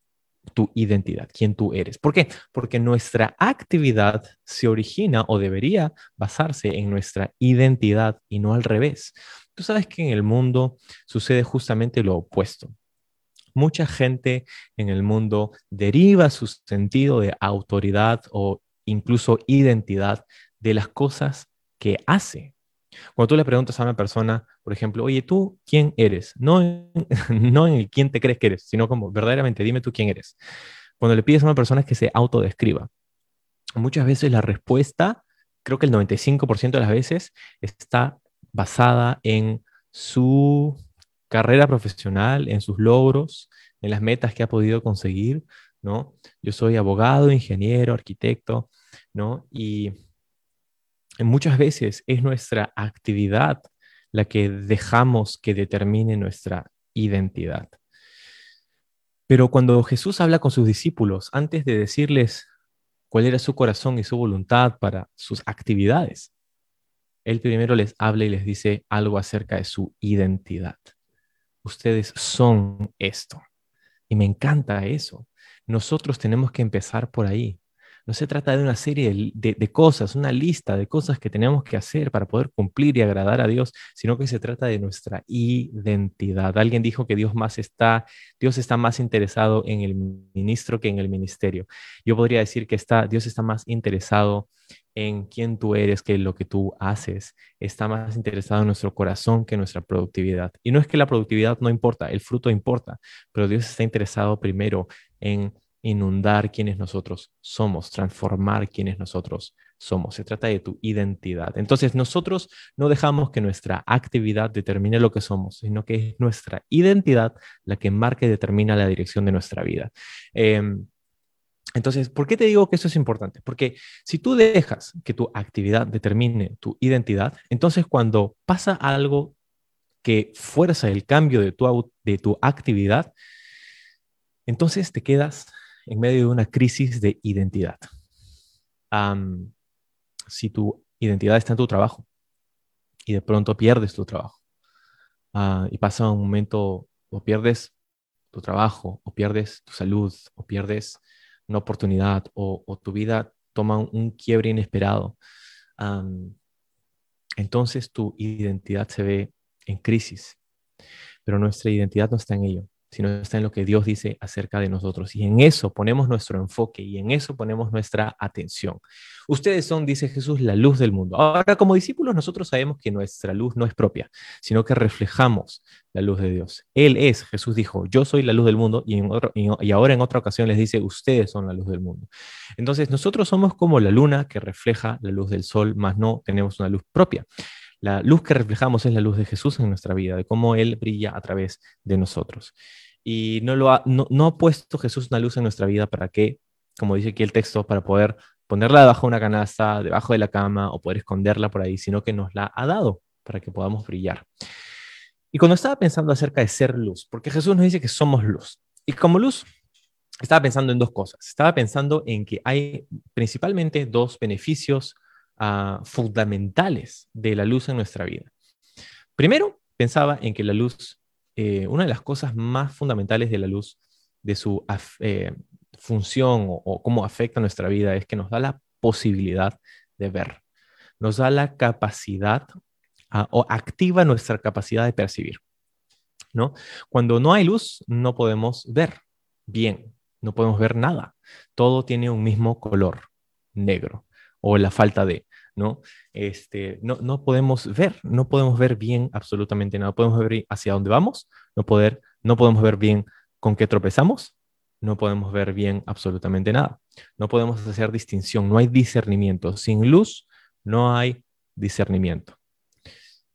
tu 0.55 0.71
identidad, 0.75 1.29
quién 1.33 1.55
tú 1.55 1.73
eres. 1.75 1.99
¿Por 1.99 2.13
qué? 2.13 2.29
Porque 2.53 2.79
nuestra 2.79 3.35
actividad 3.39 4.23
se 4.45 4.69
origina 4.69 5.25
o 5.29 5.39
debería 5.39 5.93
basarse 6.17 6.79
en 6.79 6.91
nuestra 6.91 7.33
identidad 7.39 8.21
y 8.29 8.39
no 8.39 8.55
al 8.55 8.63
revés. 8.63 9.13
Tú 9.57 9.63
sabes 9.63 9.87
que 9.87 10.03
en 10.03 10.13
el 10.13 10.23
mundo 10.23 10.77
sucede 11.07 11.43
justamente 11.43 12.03
lo 12.03 12.17
opuesto. 12.17 12.73
Mucha 13.55 13.87
gente 13.87 14.45
en 14.77 14.91
el 14.91 15.03
mundo 15.03 15.53
deriva 15.71 16.29
su 16.29 16.47
sentido 16.47 17.21
de 17.21 17.35
autoridad 17.41 18.21
o 18.31 18.61
incluso 18.85 19.39
identidad 19.47 20.27
de 20.61 20.75
las 20.75 20.89
cosas 20.89 21.47
que 21.79 21.97
hace. 22.07 22.55
Cuando 23.15 23.29
tú 23.29 23.37
le 23.37 23.47
preguntas 23.47 23.81
a 23.81 23.83
una 23.83 23.97
persona, 23.97 24.47
por 24.63 24.75
ejemplo, 24.75 25.05
oye, 25.05 25.23
¿tú 25.23 25.59
quién 25.65 25.95
eres? 25.97 26.35
No 26.37 26.61
en, 26.61 26.93
no 27.31 27.67
en 27.67 27.75
el 27.75 27.91
quién 27.91 28.11
te 28.11 28.21
crees 28.21 28.39
que 28.39 28.49
eres, 28.49 28.65
sino 28.65 28.89
como 28.89 29.11
verdaderamente 29.11 29.65
dime 29.65 29.81
tú 29.81 29.91
quién 29.91 30.11
eres. 30.11 30.37
Cuando 30.99 31.17
le 31.17 31.23
pides 31.23 31.43
a 31.43 31.47
una 31.47 31.55
persona 31.55 31.83
que 31.83 31.95
se 31.95 32.11
autodescriba, 32.13 32.89
muchas 33.75 34.05
veces 34.05 34.31
la 34.31 34.43
respuesta 34.43 35.25
creo 35.63 35.79
que 35.79 35.87
el 35.87 35.93
95% 35.93 36.73
de 36.73 36.81
las 36.81 36.91
veces 36.91 37.33
está 37.63 38.19
basada 38.57 39.21
en 39.23 39.63
su 39.91 40.77
carrera 41.29 41.67
profesional, 41.67 42.49
en 42.49 42.63
sus 42.63 42.79
logros, 42.79 43.51
en 43.83 43.91
las 43.91 44.01
metas 44.01 44.35
que 44.35 44.43
ha 44.43 44.49
podido 44.49 44.83
conseguir, 44.83 45.45
¿no? 45.83 46.15
Yo 46.41 46.53
soy 46.53 46.77
abogado, 46.77 47.31
ingeniero, 47.31 47.93
arquitecto, 47.93 48.71
¿no? 49.13 49.47
Y 49.51 49.93
muchas 51.19 51.59
veces 51.59 52.03
es 52.07 52.23
nuestra 52.23 52.73
actividad 52.77 53.63
la 54.11 54.25
que 54.25 54.49
dejamos 54.49 55.37
que 55.37 55.53
determine 55.53 56.17
nuestra 56.17 56.71
identidad. 56.95 57.69
Pero 59.27 59.51
cuando 59.51 59.83
Jesús 59.83 60.21
habla 60.23 60.39
con 60.39 60.51
sus 60.51 60.67
discípulos, 60.67 61.29
antes 61.33 61.67
de 61.67 61.77
decirles 61.77 62.47
cuál 63.11 63.27
era 63.27 63.39
su 63.39 63.55
corazón 63.55 63.99
y 63.99 64.05
su 64.05 64.17
voluntad 64.17 64.79
para 64.79 65.11
sus 65.15 65.43
actividades, 65.45 66.33
Él 67.27 67.41
primero 67.41 67.75
les 67.75 67.93
habla 67.99 68.25
y 68.25 68.29
les 68.29 68.45
dice 68.45 68.85
algo 68.89 69.19
acerca 69.19 69.57
de 69.57 69.65
su 69.65 69.93
identidad. 69.99 70.79
Ustedes 71.65 72.13
son 72.15 72.95
esto. 73.01 73.43
Y 74.09 74.15
me 74.15 74.25
encanta 74.25 74.87
eso. 74.87 75.27
Nosotros 75.67 76.21
tenemos 76.21 76.53
que 76.53 76.63
empezar 76.63 77.11
por 77.11 77.27
ahí. 77.27 77.59
No 78.07 78.15
se 78.15 78.29
trata 78.29 78.57
de 78.57 78.63
una 78.63 78.77
serie 78.77 79.33
de, 79.35 79.73
cosas, 79.73 80.15
una 80.15 80.31
lista 80.31 80.77
de 80.77 80.87
cosas 80.87 81.19
que 81.19 81.29
tenemos 81.29 81.65
que 81.65 81.77
hacer 81.77 82.13
para 82.13 82.27
poder 82.27 82.51
cumplir 82.55 82.97
y 82.97 83.03
agradar 83.03 83.41
a 83.41 83.49
Dios, 83.49 83.73
sino 83.95 84.17
que 84.17 84.29
se 84.29 84.39
trata 84.39 84.67
de 84.67 84.79
nuestra 84.79 85.25
identidad. 85.27 86.57
Alguien 86.57 86.83
dijo 86.83 87.07
que 87.07 87.17
Dios 87.17 87.35
más 87.35 87.59
está, 87.59 88.07
Dios 88.39 88.59
está 88.59 88.77
más 88.77 89.01
interesado 89.01 89.65
en 89.67 89.81
el 89.81 89.95
ministro 90.35 90.79
que 90.79 90.89
en 90.89 91.01
el 91.01 91.09
ministerio. 91.09 91.67
Yo 92.05 92.15
podría 92.15 92.39
decir 92.39 92.69
que 92.69 92.77
está, 92.77 93.09
Dios 93.09 93.27
está 93.27 93.43
más 93.43 93.65
interesado 93.67 94.49
en 94.95 95.27
quién 95.27 95.59
tú 95.59 95.75
eres 95.75 96.03
que 96.03 96.17
lo 96.17 96.35
que 96.35 96.45
tú 96.45 96.75
haces. 96.81 97.35
Está 97.61 97.87
más 97.89 98.17
interesado 98.17 98.63
en 98.63 98.69
nuestro 98.69 98.95
corazón 98.95 99.45
que 99.45 99.57
en 99.57 99.61
nuestra 99.61 99.83
productividad. 99.83 100.53
Y 100.63 100.71
no 100.71 100.79
es 100.81 100.87
que 100.87 100.97
la 100.97 101.07
productividad 101.07 101.59
no 101.61 101.69
importa, 101.69 102.11
el 102.11 102.21
fruto 102.21 102.51
importa, 102.51 102.99
pero 103.33 103.47
Dios 103.47 103.69
está 103.69 103.83
interesado 103.83 104.41
primero 104.41 104.89
en 105.21 105.53
inundar 105.87 106.51
quienes 106.51 106.79
nosotros 106.79 107.33
somos, 107.41 107.91
transformar 107.91 108.69
quienes 108.69 108.99
nosotros 108.99 109.55
somos. 109.79 110.17
Se 110.17 110.25
trata 110.25 110.49
de 110.49 110.59
tu 110.59 110.79
identidad. 110.83 111.57
Entonces 111.57 111.95
nosotros 111.95 112.49
no 112.77 112.89
dejamos 112.89 113.31
que 113.31 113.41
nuestra 113.41 113.85
actividad 113.87 114.51
determine 114.51 114.99
lo 114.99 115.13
que 115.13 115.21
somos, 115.21 115.59
sino 115.59 115.85
que 115.85 115.95
es 115.95 116.15
nuestra 116.19 116.65
identidad 116.69 117.35
la 117.65 117.77
que 117.77 117.91
marca 117.91 118.27
y 118.27 118.29
determina 118.29 118.75
la 118.75 118.89
dirección 118.89 119.25
de 119.27 119.33
nuestra 119.33 119.63
vida. 119.63 119.91
Em, 120.35 120.87
entonces, 121.75 122.09
¿por 122.09 122.27
qué 122.27 122.37
te 122.37 122.47
digo 122.47 122.69
que 122.69 122.77
eso 122.77 122.89
es 122.89 122.97
importante? 122.97 123.41
Porque 123.45 123.77
si 124.05 124.19
tú 124.19 124.35
dejas 124.35 124.93
que 125.05 125.15
tu 125.15 125.31
actividad 125.35 125.87
determine 125.87 126.57
tu 126.59 126.77
identidad, 126.81 127.37
entonces 127.49 127.87
cuando 127.87 128.35
pasa 128.45 128.73
algo 128.73 129.37
que 130.03 130.33
fuerza 130.35 130.89
el 130.89 131.05
cambio 131.05 131.41
de 131.41 131.53
tu, 131.53 131.93
de 132.03 132.19
tu 132.19 132.39
actividad, 132.41 133.13
entonces 134.47 134.93
te 134.93 135.03
quedas 135.03 135.47
en 135.87 136.01
medio 136.01 136.21
de 136.21 136.27
una 136.27 136.47
crisis 136.47 137.01
de 137.01 137.19
identidad. 137.23 137.79
si 140.29 140.51
tu 140.51 140.85
identidad 140.99 141.37
está 141.37 141.53
en 141.53 141.57
tu 141.59 141.67
trabajo 141.67 142.07
y 143.05 143.13
de 143.13 143.23
pronto 143.23 143.57
pierdes 143.57 143.95
tu 143.95 144.05
trabajo 144.05 144.41
ah, 145.33 145.69
y 145.71 145.79
pasa 145.79 146.11
un 146.11 146.21
momento 146.21 146.89
o 147.11 147.23
pierdes 147.23 147.73
tu 148.31 148.41
trabajo 148.41 149.01
o 149.05 149.15
pierdes 149.15 149.63
tu 149.65 149.73
salud 149.73 150.13
o 150.35 150.45
pierdes 150.45 150.99
una 151.47 151.59
oportunidad 151.59 152.25
o, 152.35 152.81
tu 152.83 152.93
vida 152.93 153.33
toma 153.53 153.79
un, 153.79 154.11
quiebre 154.11 154.51
inesperado, 154.51 155.17
entonces 157.37 157.91
tu 157.93 158.15
identidad 158.19 158.89
se 158.89 159.03
ve 159.03 159.33
en 159.65 159.79
crisis, 159.79 160.37
pero 161.25 161.39
nuestra 161.39 161.71
identidad 161.71 162.11
no 162.11 162.17
está 162.17 162.35
en 162.35 162.45
ello 162.45 162.69
sino 162.97 163.11
está 163.11 163.37
en 163.37 163.43
lo 163.43 163.53
que 163.53 163.67
Dios 163.67 163.85
dice 163.85 164.17
acerca 164.23 164.59
de 164.59 164.71
nosotros. 164.71 165.15
Y 165.15 165.25
en 165.25 165.41
eso 165.41 165.71
ponemos 165.71 166.09
nuestro 166.09 166.41
enfoque 166.41 166.81
y 166.81 166.97
en 166.97 167.11
eso 167.11 167.37
ponemos 167.37 167.71
nuestra 167.71 168.17
atención. 168.19 168.79
Ustedes 169.29 169.67
son, 169.67 169.85
dice 169.85 170.09
Jesús, 170.09 170.41
la 170.41 170.57
luz 170.57 170.79
del 170.79 170.93
mundo. 170.93 171.15
Ahora, 171.15 171.57
como 171.57 171.75
discípulos, 171.75 172.15
nosotros 172.15 172.49
sabemos 172.49 172.79
que 172.79 172.91
nuestra 172.91 173.35
luz 173.35 173.55
no 173.55 173.67
es 173.67 173.75
propia, 173.75 174.11
sino 174.41 174.65
que 174.65 174.75
reflejamos 174.75 175.63
la 175.93 176.01
luz 176.01 176.21
de 176.21 176.31
Dios. 176.31 176.65
Él 176.73 176.97
es, 176.97 177.25
Jesús 177.25 177.55
dijo, 177.55 177.85
yo 177.85 178.07
soy 178.07 178.23
la 178.23 178.33
luz 178.33 178.47
del 178.47 178.57
mundo 178.57 178.83
y, 178.87 178.97
en 178.97 179.11
otro, 179.11 179.31
y 179.35 179.71
ahora 179.73 179.93
en 179.93 180.01
otra 180.01 180.21
ocasión 180.21 180.49
les 180.49 180.57
dice, 180.57 180.81
ustedes 180.81 181.31
son 181.31 181.47
la 181.47 181.53
luz 181.53 181.67
del 181.67 181.81
mundo. 181.81 182.09
Entonces, 182.57 182.89
nosotros 182.89 183.29
somos 183.29 183.55
como 183.57 183.79
la 183.79 183.91
luna 183.91 184.27
que 184.27 184.41
refleja 184.41 184.99
la 185.03 185.11
luz 185.11 185.29
del 185.29 185.43
sol, 185.43 185.77
más 185.77 185.99
no 185.99 186.23
tenemos 186.25 186.59
una 186.61 186.71
luz 186.71 186.81
propia. 186.93 187.27
La 187.83 188.01
luz 188.01 188.23
que 188.23 188.33
reflejamos 188.33 188.87
es 188.87 188.95
la 188.95 189.03
luz 189.03 189.19
de 189.19 189.27
Jesús 189.27 189.61
en 189.61 189.69
nuestra 189.69 189.93
vida, 189.93 190.17
de 190.17 190.25
cómo 190.25 190.55
Él 190.55 190.77
brilla 190.77 191.13
a 191.15 191.21
través 191.21 191.61
de 191.85 191.99
nosotros. 191.99 192.55
Y 193.07 193.41
no, 193.43 193.55
lo 193.55 193.71
ha, 193.71 193.83
no, 193.87 194.27
ha 194.27 194.39
puesto 194.39 194.79
Jesús 194.79 195.09
una 195.11 195.21
luz 195.21 195.37
en 195.37 195.45
nuestra 195.45 195.67
vida 195.67 195.87
para 195.87 196.09
que, 196.09 196.41
como 196.79 196.97
dice 196.97 197.11
aquí 197.11 197.23
el 197.23 197.31
texto, 197.31 197.65
para 197.65 197.85
poder 197.85 198.17
ponerla 198.47 198.81
debajo 198.81 199.03
de 199.03 199.09
una 199.09 199.21
canasta, 199.21 199.83
debajo 199.83 200.13
de 200.13 200.19
la 200.19 200.29
cama 200.29 200.73
o 200.73 200.81
poder 200.81 200.99
esconderla 200.99 201.51
por 201.51 201.63
ahí, 201.63 201.79
sino 201.79 202.03
que 202.03 202.13
nos 202.13 202.35
la 202.35 202.51
ha 202.55 202.67
dado 202.67 203.03
para 203.23 203.41
que 203.41 203.53
podamos 203.53 203.87
brillar. 203.87 204.25
Y 205.31 205.39
cuando 205.39 205.55
estaba 205.55 205.79
pensando 205.79 206.13
acerca 206.13 206.41
de 206.41 206.49
ser 206.49 206.75
luz, 206.77 207.07
porque 207.11 207.31
Jesús 207.31 207.55
nos 207.55 207.65
dice 207.65 207.81
que 207.81 207.89
somos 207.89 208.25
luz, 208.25 208.61
y 208.85 208.93
como 208.93 209.19
luz, 209.19 209.45
estaba 210.21 210.43
pensando 210.43 210.73
en 210.73 210.79
dos 210.79 210.91
cosas. 210.93 211.27
Estaba 211.27 211.55
pensando 211.55 212.03
en 212.07 212.25
que 212.25 212.41
hay 212.45 212.87
principalmente 213.15 213.85
dos 213.85 214.19
beneficios 214.19 214.95
Ah, 215.39 215.81
fundamentales 215.85 217.11
de 217.13 217.37
la 217.37 217.45
luz 217.45 217.69
en 217.69 217.77
nuestra 217.77 218.07
vida. 218.07 218.25
Primero, 219.15 219.61
pensaba 219.77 220.19
en 220.23 220.33
que 220.33 220.43
la 220.43 220.55
luz, 220.55 220.99
eh, 221.37 221.67
una 221.67 221.85
de 221.85 221.91
las 221.91 222.01
cosas 222.01 222.35
más 222.35 222.75
fundamentales 222.75 223.31
de 223.31 223.39
la 223.39 223.47
luz, 223.47 223.79
de 224.23 224.35
su 224.35 224.65
eh, 225.01 225.33
función 225.79 226.47
o, 226.49 226.83
cómo 226.83 227.05
afecta 227.05 227.41
nuestra 227.41 227.69
vida, 227.69 227.95
es 227.95 228.07
que 228.07 228.17
nos 228.17 228.31
da 228.31 228.41
la 228.41 228.61
posibilidad 228.81 229.59
de 229.99 230.11
ver, 230.11 230.43
nos 230.99 231.19
da 231.19 231.31
la 231.31 231.57
capacidad 231.57 232.49
o 233.31 233.47
activa 233.49 234.05
nuestra 234.05 234.39
capacidad 234.39 234.85
de 234.85 234.93
percibir. 234.93 235.39
¿no? 236.33 236.55
Cuando 236.89 237.21
no 237.21 237.33
hay 237.33 237.45
luz, 237.45 237.85
no 237.87 238.15
podemos 238.15 238.71
ver 238.73 239.01
bien, 239.47 239.95
no 240.21 240.35
podemos 240.35 240.59
ver 240.59 240.75
nada. 240.75 241.15
Todo 241.55 241.85
tiene 241.85 242.11
un 242.11 242.23
mismo 242.23 242.61
color, 242.61 243.09
negro 243.55 244.07
o 244.41 244.59
la 244.59 244.71
falta 244.71 245.05
de, 245.07 245.27
¿no? 245.57 245.81
Este, 246.13 246.79
no, 246.83 246.99
no 247.01 247.25
podemos 247.25 247.67
ver, 247.75 247.99
no 248.03 248.29
podemos 248.29 248.59
ver 248.59 248.77
bien 248.77 249.11
absolutamente 249.13 249.79
nada. 249.79 249.93
Podemos 249.93 250.19
ver 250.19 250.45
hacia 250.49 250.75
dónde 250.75 250.91
vamos, 250.91 251.29
no, 251.57 251.65
poder, 251.65 252.01
no 252.23 252.37
podemos 252.37 252.63
ver 252.63 252.77
bien 252.77 253.07
con 253.41 253.57
qué 253.57 253.67
tropezamos, 253.67 254.37
no 254.81 254.97
podemos 254.97 255.33
ver 255.33 255.53
bien 255.53 255.83
absolutamente 255.87 256.53
nada. 256.53 256.79
No 257.17 257.29
podemos 257.29 257.67
hacer 257.67 257.91
distinción, 257.91 258.49
no 258.49 258.59
hay 258.59 258.69
discernimiento. 258.69 259.57
Sin 259.57 259.91
luz 259.91 260.29
no 260.63 260.95
hay 260.95 261.25
discernimiento. 261.55 262.39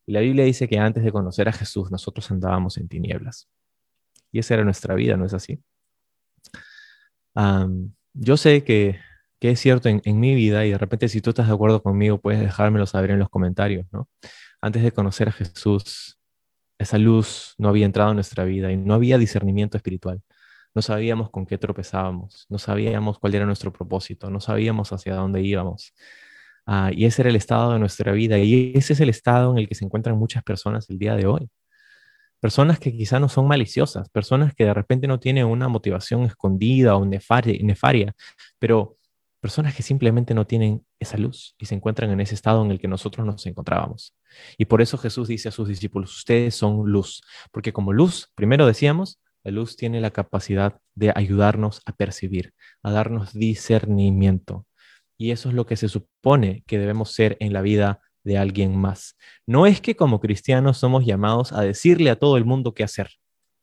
La 0.05 0.19
Biblia 0.19 0.45
dice 0.45 0.67
que 0.67 0.77
antes 0.77 1.03
de 1.03 1.11
conocer 1.11 1.49
a 1.49 1.53
Jesús 1.53 1.91
nosotros 1.91 2.29
andábamos 2.31 2.77
en 2.77 2.87
tinieblas. 2.87 3.49
Y 4.31 4.39
esa 4.39 4.53
era 4.53 4.63
nuestra 4.63 4.95
vida, 4.95 5.17
¿no 5.17 5.25
es 5.25 5.33
así? 5.33 5.61
yo 8.13 8.35
sé 8.35 8.65
que 8.65 8.99
que 9.41 9.51
es 9.51 9.59
cierto 9.59 9.89
en, 9.89 10.19
mi 10.19 10.35
vida 10.35 10.65
y 10.65 10.71
de 10.71 10.77
repente 10.77 11.09
si 11.09 11.19
tú 11.19 11.31
estás 11.31 11.47
de 11.47 11.53
acuerdo 11.53 11.81
conmigo 11.81 12.21
puedes 12.21 12.39
dejármelo 12.39 12.85
saber 12.85 13.11
en 13.11 13.19
los 13.19 13.29
comentarios, 13.29 13.87
¿no? 13.91 14.07
Antes 14.61 14.83
de 14.83 14.91
conocer 14.91 15.29
a 15.29 15.31
Jesús, 15.31 16.19
esa 16.77 16.99
luz 16.99 17.55
no 17.57 17.69
había 17.69 17.87
entrado 17.87 18.11
en 18.11 18.17
nuestra 18.17 18.45
vida 18.45 18.71
y 18.71 18.77
no 18.77 18.93
había 18.93 19.17
discernimiento 19.17 19.77
espiritual. 19.77 20.21
No 20.75 20.83
sabíamos 20.83 21.31
con 21.31 21.47
qué 21.47 21.57
tropezábamos, 21.57 22.45
no 22.49 22.59
sabíamos 22.59 23.19
cuál 23.19 23.35
era 23.35 23.45
nuestro 23.47 23.73
propósito, 23.73 24.29
no 24.29 24.39
sabíamos 24.41 24.93
hacia 24.93 25.15
dónde 25.15 25.41
íbamos. 25.41 25.93
Ah, 26.67 26.91
y 26.93 27.05
ese 27.05 27.23
era 27.23 27.29
el 27.31 27.35
estado 27.35 27.73
de 27.73 27.79
nuestra 27.79 28.11
vida 28.13 28.37
y 28.37 28.73
ese 28.75 28.93
es 28.93 28.99
el 29.01 29.09
estado 29.09 29.51
en 29.53 29.57
el 29.59 29.67
que 29.67 29.75
se 29.75 29.85
encuentran 29.85 30.17
muchas 30.17 30.43
personas 30.43 30.89
el 30.89 30.99
día 30.99 31.15
de 31.15 31.25
hoy. 31.25 31.49
Personas 32.39 32.79
que 32.79 32.91
quizá 32.91 33.19
no 33.19 33.29
son 33.29 33.47
maliciosas, 33.47 34.09
personas 34.09 34.53
que 34.55 34.65
de 34.65 34.73
repente 34.73 35.07
no 35.07 35.19
tienen 35.19 35.45
una 35.47 35.67
motivación 35.67 36.23
escondida 36.25 36.95
o 36.95 37.05
nefaria, 37.05 37.57
nefaria 37.63 38.15
pero 38.59 38.97
personas 39.41 39.75
que 39.75 39.83
simplemente 39.83 40.33
no 40.33 40.45
tienen 40.45 40.85
esa 40.99 41.17
luz 41.17 41.55
y 41.57 41.65
se 41.65 41.75
encuentran 41.75 42.11
en 42.11 42.21
ese 42.21 42.35
estado 42.35 42.63
en 42.63 42.71
el 42.71 42.79
que 42.79 42.87
nosotros 42.87 43.25
nos 43.25 43.45
encontrábamos. 43.47 44.15
Y 44.57 44.65
por 44.65 44.81
eso 44.81 44.97
Jesús 44.97 45.27
dice 45.27 45.49
a 45.49 45.51
sus 45.51 45.67
discípulos, 45.67 46.15
ustedes 46.15 46.55
son 46.55 46.89
luz, 46.89 47.23
porque 47.51 47.73
como 47.73 47.91
luz, 47.91 48.31
primero 48.35 48.67
decíamos, 48.67 49.19
la 49.43 49.51
luz 49.51 49.75
tiene 49.75 49.99
la 49.99 50.11
capacidad 50.11 50.79
de 50.93 51.11
ayudarnos 51.15 51.81
a 51.85 51.93
percibir, 51.93 52.53
a 52.83 52.91
darnos 52.91 53.33
discernimiento. 53.33 54.67
Y 55.17 55.31
eso 55.31 55.49
es 55.49 55.55
lo 55.55 55.65
que 55.65 55.75
se 55.75 55.89
supone 55.89 56.63
que 56.67 56.77
debemos 56.77 57.11
ser 57.11 57.37
en 57.39 57.51
la 57.51 57.61
vida 57.61 57.99
de 58.23 58.37
alguien 58.37 58.77
más. 58.77 59.17
No 59.47 59.65
es 59.65 59.81
que 59.81 59.95
como 59.95 60.19
cristianos 60.19 60.77
somos 60.77 61.05
llamados 61.05 61.51
a 61.51 61.61
decirle 61.61 62.11
a 62.11 62.15
todo 62.15 62.37
el 62.37 62.45
mundo 62.45 62.75
qué 62.75 62.83
hacer. 62.83 63.09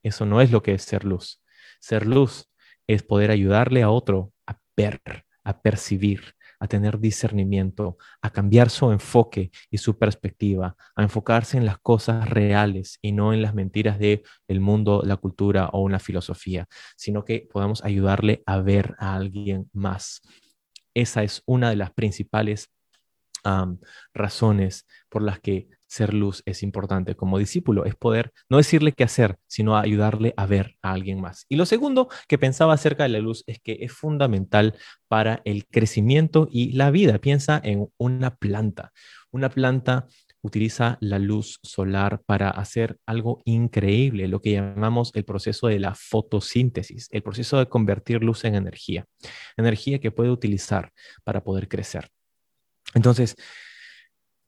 Eso 0.03 0.27
no 0.27 0.41
es 0.41 0.51
lo 0.51 0.63
que 0.63 0.75
es 0.75 0.83
ser 0.83 1.05
luz. 1.05 1.41
Ser 1.81 2.07
luz 2.07 2.51
es 2.89 3.05
poder 3.05 3.31
ayudarle 3.31 3.83
a 3.83 3.91
otro 3.91 4.33
a 4.47 4.59
ver, 4.77 5.01
a 5.49 5.63
percibir, 5.63 6.35
a 6.61 6.69
tener 6.69 6.99
discernimiento, 6.99 7.97
a 8.21 8.31
cambiar 8.31 8.69
su 8.69 8.93
enfoque 8.93 9.51
y 9.71 9.79
su 9.79 9.99
perspectiva, 9.99 10.77
a 10.95 11.03
enfocarse 11.03 11.57
en 11.57 11.65
las 11.65 11.79
cosas 11.79 12.29
reales 12.29 12.99
y 13.01 13.13
no 13.13 13.33
en 13.33 13.41
las 13.41 13.55
mentiras 13.55 13.99
de 13.99 14.23
el 14.47 14.61
mundo, 14.61 15.03
la 15.05 15.17
cultura 15.17 15.71
o 15.73 15.81
una 15.81 16.01
filosofía, 16.01 16.67
sino 16.97 17.25
que 17.25 17.49
podamos 17.51 17.83
ayudarle 17.83 18.43
a 18.45 18.61
ver 18.61 18.95
a 18.99 19.15
alguien 19.15 19.71
más. 19.73 20.21
Esa 20.93 21.23
es 21.23 21.43
una 21.47 21.71
de 21.71 21.77
las 21.77 21.93
principales 21.93 22.71
razones 24.13 24.87
por 25.09 25.23
las 25.23 25.41
que 25.41 25.69
ser 25.89 26.15
luz 26.15 26.43
es 26.47 26.63
importante 26.63 27.17
como 27.17 27.39
discípulo, 27.39 27.85
es 27.85 27.97
poder 27.97 28.33
no 28.49 28.59
decirle 28.59 28.93
qué 28.93 29.05
hacer, 29.05 29.39
sino 29.47 29.77
ayudarle 29.77 30.35
a 30.37 30.47
ver 30.47 30.77
a 30.83 30.93
alguien 30.93 31.21
más. 31.21 31.47
Y 31.49 31.57
lo 31.57 31.67
segundo 31.67 32.09
que 32.29 32.39
pensaba 32.39 32.75
acerca 32.75 33.03
de 33.03 33.09
la 33.09 33.19
luz 33.19 33.43
es 33.47 33.59
que 33.59 33.79
es 33.81 33.93
fundamental 33.93 34.75
para 35.09 35.41
el 35.45 35.67
crecimiento 35.67 36.49
y 36.51 36.73
la 36.73 36.91
vida. 36.91 37.19
Piensa 37.19 37.61
en 37.65 37.89
una 37.97 38.37
planta. 38.37 38.93
Una 39.31 39.49
planta 39.49 40.07
utiliza 40.41 40.99
la 41.01 41.19
luz 41.19 41.59
solar 41.63 42.23
para 42.25 42.51
hacer 42.51 42.99
algo 43.07 43.43
increíble, 43.45 44.29
lo 44.29 44.41
que 44.41 44.53
llamamos 44.53 45.11
el 45.15 45.25
proceso 45.25 45.67
de 45.67 45.81
la 45.81 45.95
fotosíntesis, 45.95 47.09
el 47.11 47.23
proceso 47.23 47.59
de 47.59 47.67
convertir 47.67 48.23
luz 48.23 48.45
en 48.45 48.55
energía, 48.55 49.05
energía 49.57 49.99
que 49.99 50.11
puede 50.11 50.31
utilizar 50.31 50.93
para 51.25 51.43
poder 51.43 51.69
crecer. 51.69 52.09
Entonces, 52.95 53.37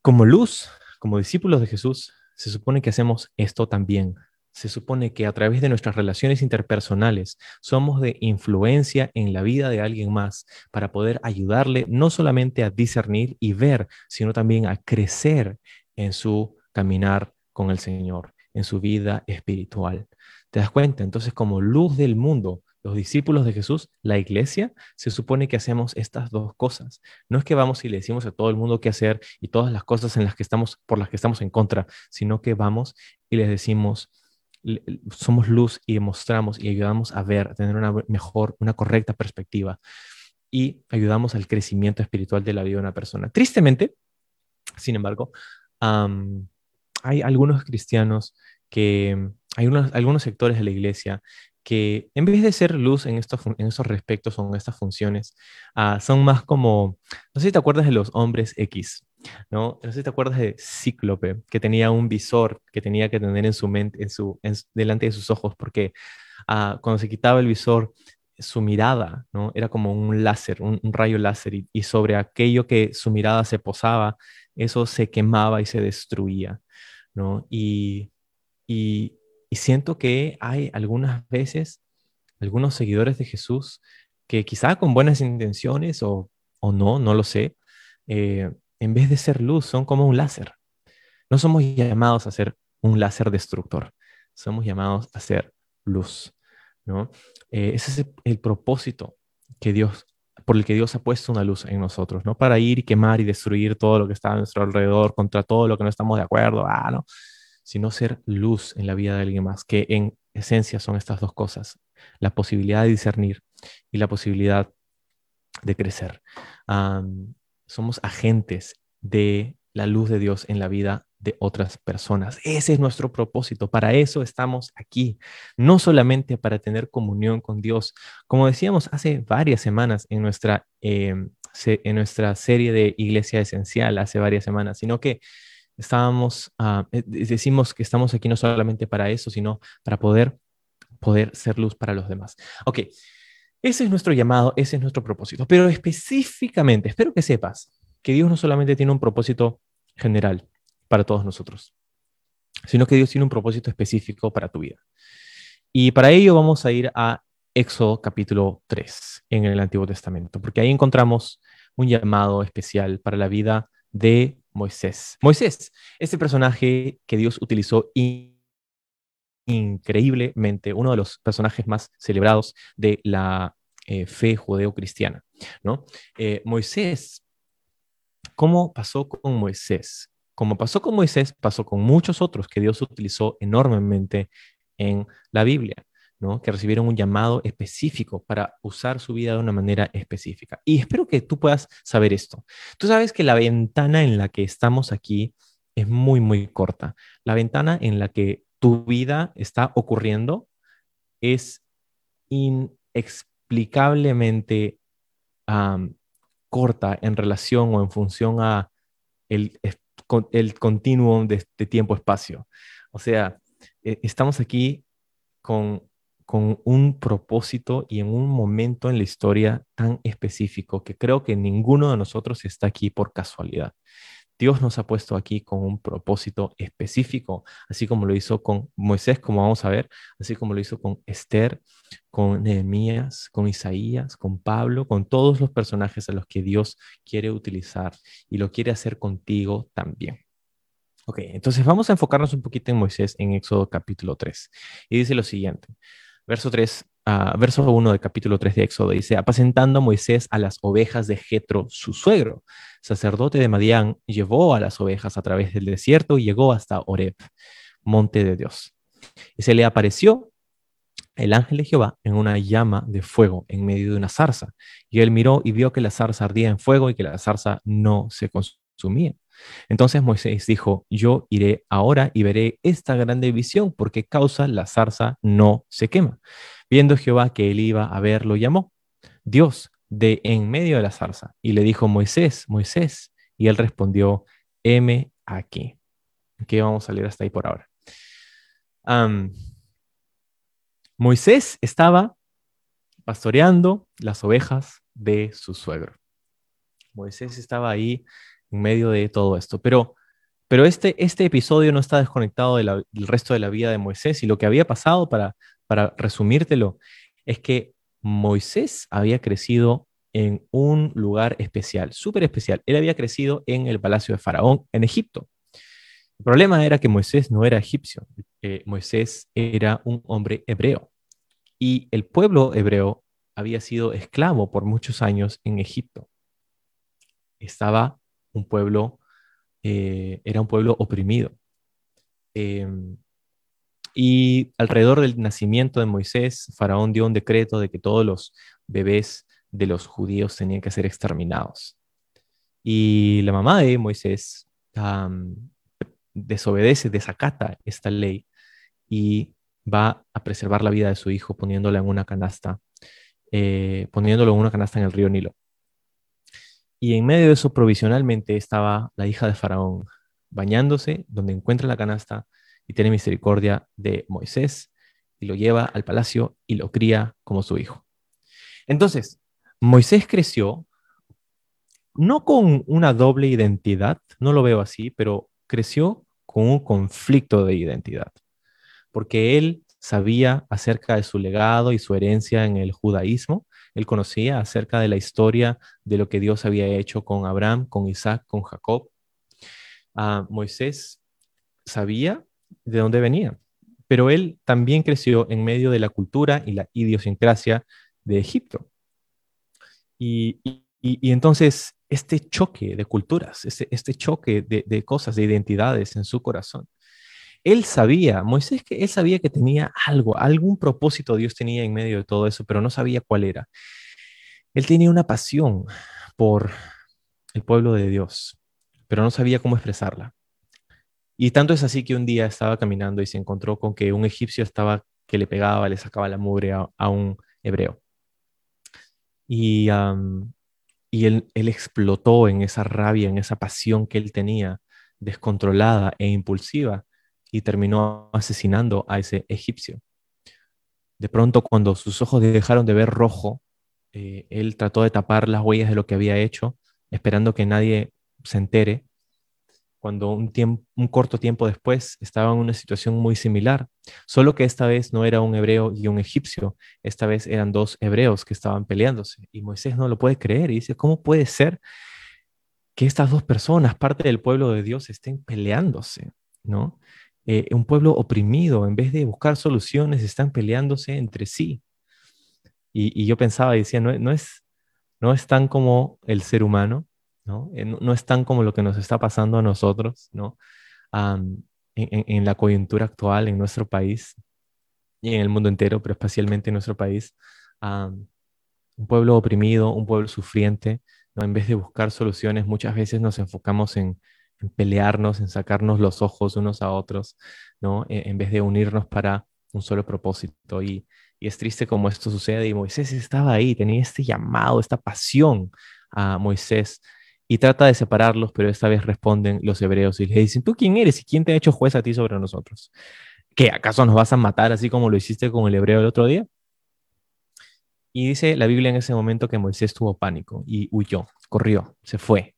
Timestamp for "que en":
51.62-52.24, 109.62-110.18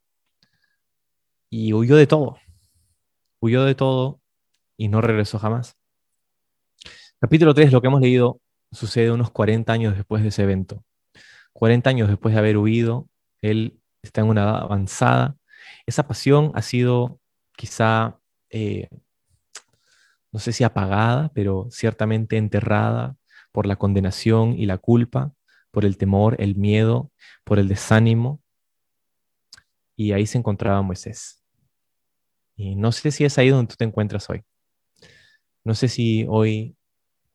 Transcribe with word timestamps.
y 1.53 1.75
huyó 1.75 1.97
de 1.97 2.07
todo. 2.07 2.39
Huyó 3.39 3.65
de 3.65 3.75
todo 3.75 4.23
y 4.79 4.89
no 4.89 5.03
regresó 5.03 5.39
jamás. 5.39 5.77
Capítulo 7.21 7.53
3, 7.53 7.71
lo 7.73 7.83
que 7.83 7.89
hemos 7.89 8.01
leído, 8.01 8.41
sucede 8.71 9.13
unos 9.13 9.31
40 9.31 9.71
años 9.71 9.95
después 9.95 10.23
de 10.23 10.31
ese 10.31 10.45
evento. 10.45 10.83
40 11.53 11.91
años 11.91 12.09
después 12.09 12.33
de 12.33 12.39
haber 12.39 12.57
huido, 12.57 13.07
él 13.43 13.79
está 14.01 14.23
en 14.23 14.29
una 14.29 14.45
edad 14.45 14.63
avanzada. 14.63 15.37
Esa 15.85 16.09
pasión 16.09 16.53
ha 16.55 16.63
sido 16.63 17.21
quizá, 17.55 18.19
eh, 18.49 18.89
no 20.33 20.39
sé 20.39 20.55
si 20.55 20.65
apagada, 20.65 21.31
pero 21.35 21.69
ciertamente 21.71 22.39
enterrada 22.39 23.17
por 23.53 23.67
la 23.67 23.77
condenación 23.77 24.59
y 24.59 24.65
la 24.65 24.79
culpa, 24.79 25.35
por 25.71 25.85
el 25.85 25.99
temor, 25.99 26.35
el 26.39 26.57
miedo, 26.57 27.13
por 27.45 27.59
el 27.59 27.69
desánimo. 27.69 28.41
Y 29.97 30.13
ahí 30.13 30.27
se 30.27 30.39
encontraba 30.39 30.81
Moisés. 30.81 31.42
No 32.77 32.93
sé 32.93 33.11
si 33.11 33.25
es 33.25 33.39
ahí 33.39 33.51
donde 33.51 33.71
tú 33.71 33.77
te 33.77 33.85
encuentras 33.85 34.29
hoy. 34.31 34.43
No 35.65 35.75
sé 35.75 35.89
si 35.89 36.27
hoy 36.29 36.77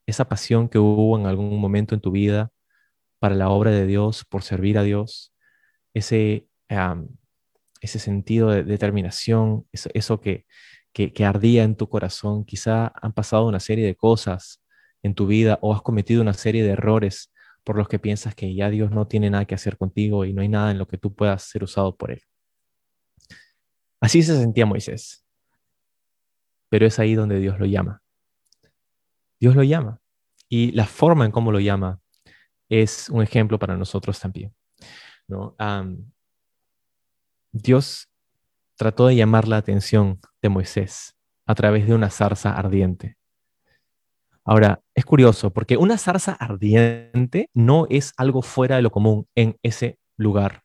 esa 0.05 0.27
pasión 0.27 0.69
que 0.69 0.79
hubo 0.79 1.17
en 1.19 1.25
algún 1.25 1.59
momento 1.59 1.93
en 1.93 2.01
tu 2.01 2.11
vida 2.11 2.51
para 3.19 3.35
la 3.35 3.49
obra 3.49 3.71
de 3.71 3.85
Dios, 3.85 4.25
por 4.25 4.43
servir 4.43 4.77
a 4.77 4.83
Dios, 4.83 5.33
ese, 5.93 6.47
ese 7.81 7.99
sentido 7.99 8.49
de 8.49 8.63
determinación, 8.63 9.67
eso, 9.71 10.21
que, 10.21 10.45
que, 10.93 11.25
ardía 11.25 11.63
en 11.63 11.75
tu 11.75 11.89
corazón, 11.89 12.45
quizá 12.45 12.91
han 13.01 13.13
pasado 13.13 13.47
una 13.47 13.59
serie 13.59 13.85
de 13.85 13.95
cosas 13.95 14.61
en 15.03 15.13
tu 15.13 15.27
vida 15.27 15.59
o 15.61 15.73
has 15.73 15.81
cometido 15.81 16.21
una 16.21 16.33
serie 16.33 16.63
de 16.63 16.71
errores 16.71 17.31
por 17.63 17.77
los 17.77 17.87
que 17.87 17.99
piensas 17.99 18.35
que 18.35 18.53
ya 18.55 18.69
Dios 18.69 18.91
no 18.91 19.07
tiene 19.07 19.29
nada 19.29 19.45
que 19.45 19.55
hacer 19.55 19.77
contigo 19.77 20.25
y 20.25 20.33
no 20.33 20.41
hay 20.41 20.49
nada 20.49 20.71
en 20.71 20.77
lo 20.77 20.87
que 20.87 20.97
tú 20.97 21.13
puedas 21.13 21.43
ser 21.43 21.63
usado 21.63 21.95
por 21.97 22.11
Él. 22.11 22.21
Así 23.99 24.23
se 24.23 24.38
sentía 24.38 24.65
Moisés. 24.65 25.25
Pero 26.69 26.86
es 26.86 26.99
ahí 26.99 27.15
donde 27.15 27.39
Dios 27.39 27.60
lo 27.60 27.65
llama. 27.65 28.01
Dios 29.39 29.55
lo 29.55 29.63
llama. 29.63 30.01
Y 30.49 30.71
la 30.71 30.86
forma 30.86 31.25
en 31.25 31.31
cómo 31.31 31.51
lo 31.51 31.60
llama 31.60 31.99
es 32.69 33.10
un 33.10 33.21
ejemplo 33.21 33.57
para 33.60 33.77
nosotros 33.77 34.19
también. 34.19 34.53
Dios 37.51 38.10
trató 38.75 39.07
de 39.07 39.15
llamar 39.15 39.47
la 39.47 39.57
atención 39.57 40.19
de 40.41 40.49
Moisés 40.49 41.15
a 41.45 41.55
través 41.55 41.88
de 41.88 41.95
una 41.95 42.10
zarza 42.10 42.51
ardiente. 42.51 43.17
Ahora, 44.43 44.81
es 44.95 45.03
curioso 45.05 45.51
porque 45.51 45.75
una 45.75 45.97
zarza 45.97 46.33
ardiente 46.33 47.49
no 47.53 47.88
es 47.89 48.13
algo 48.15 48.41
fuera 48.41 48.77
de 48.77 48.81
lo 48.81 48.91
común 48.91 49.27
en 49.36 49.57
ese 49.63 49.99
lugar 50.15 50.63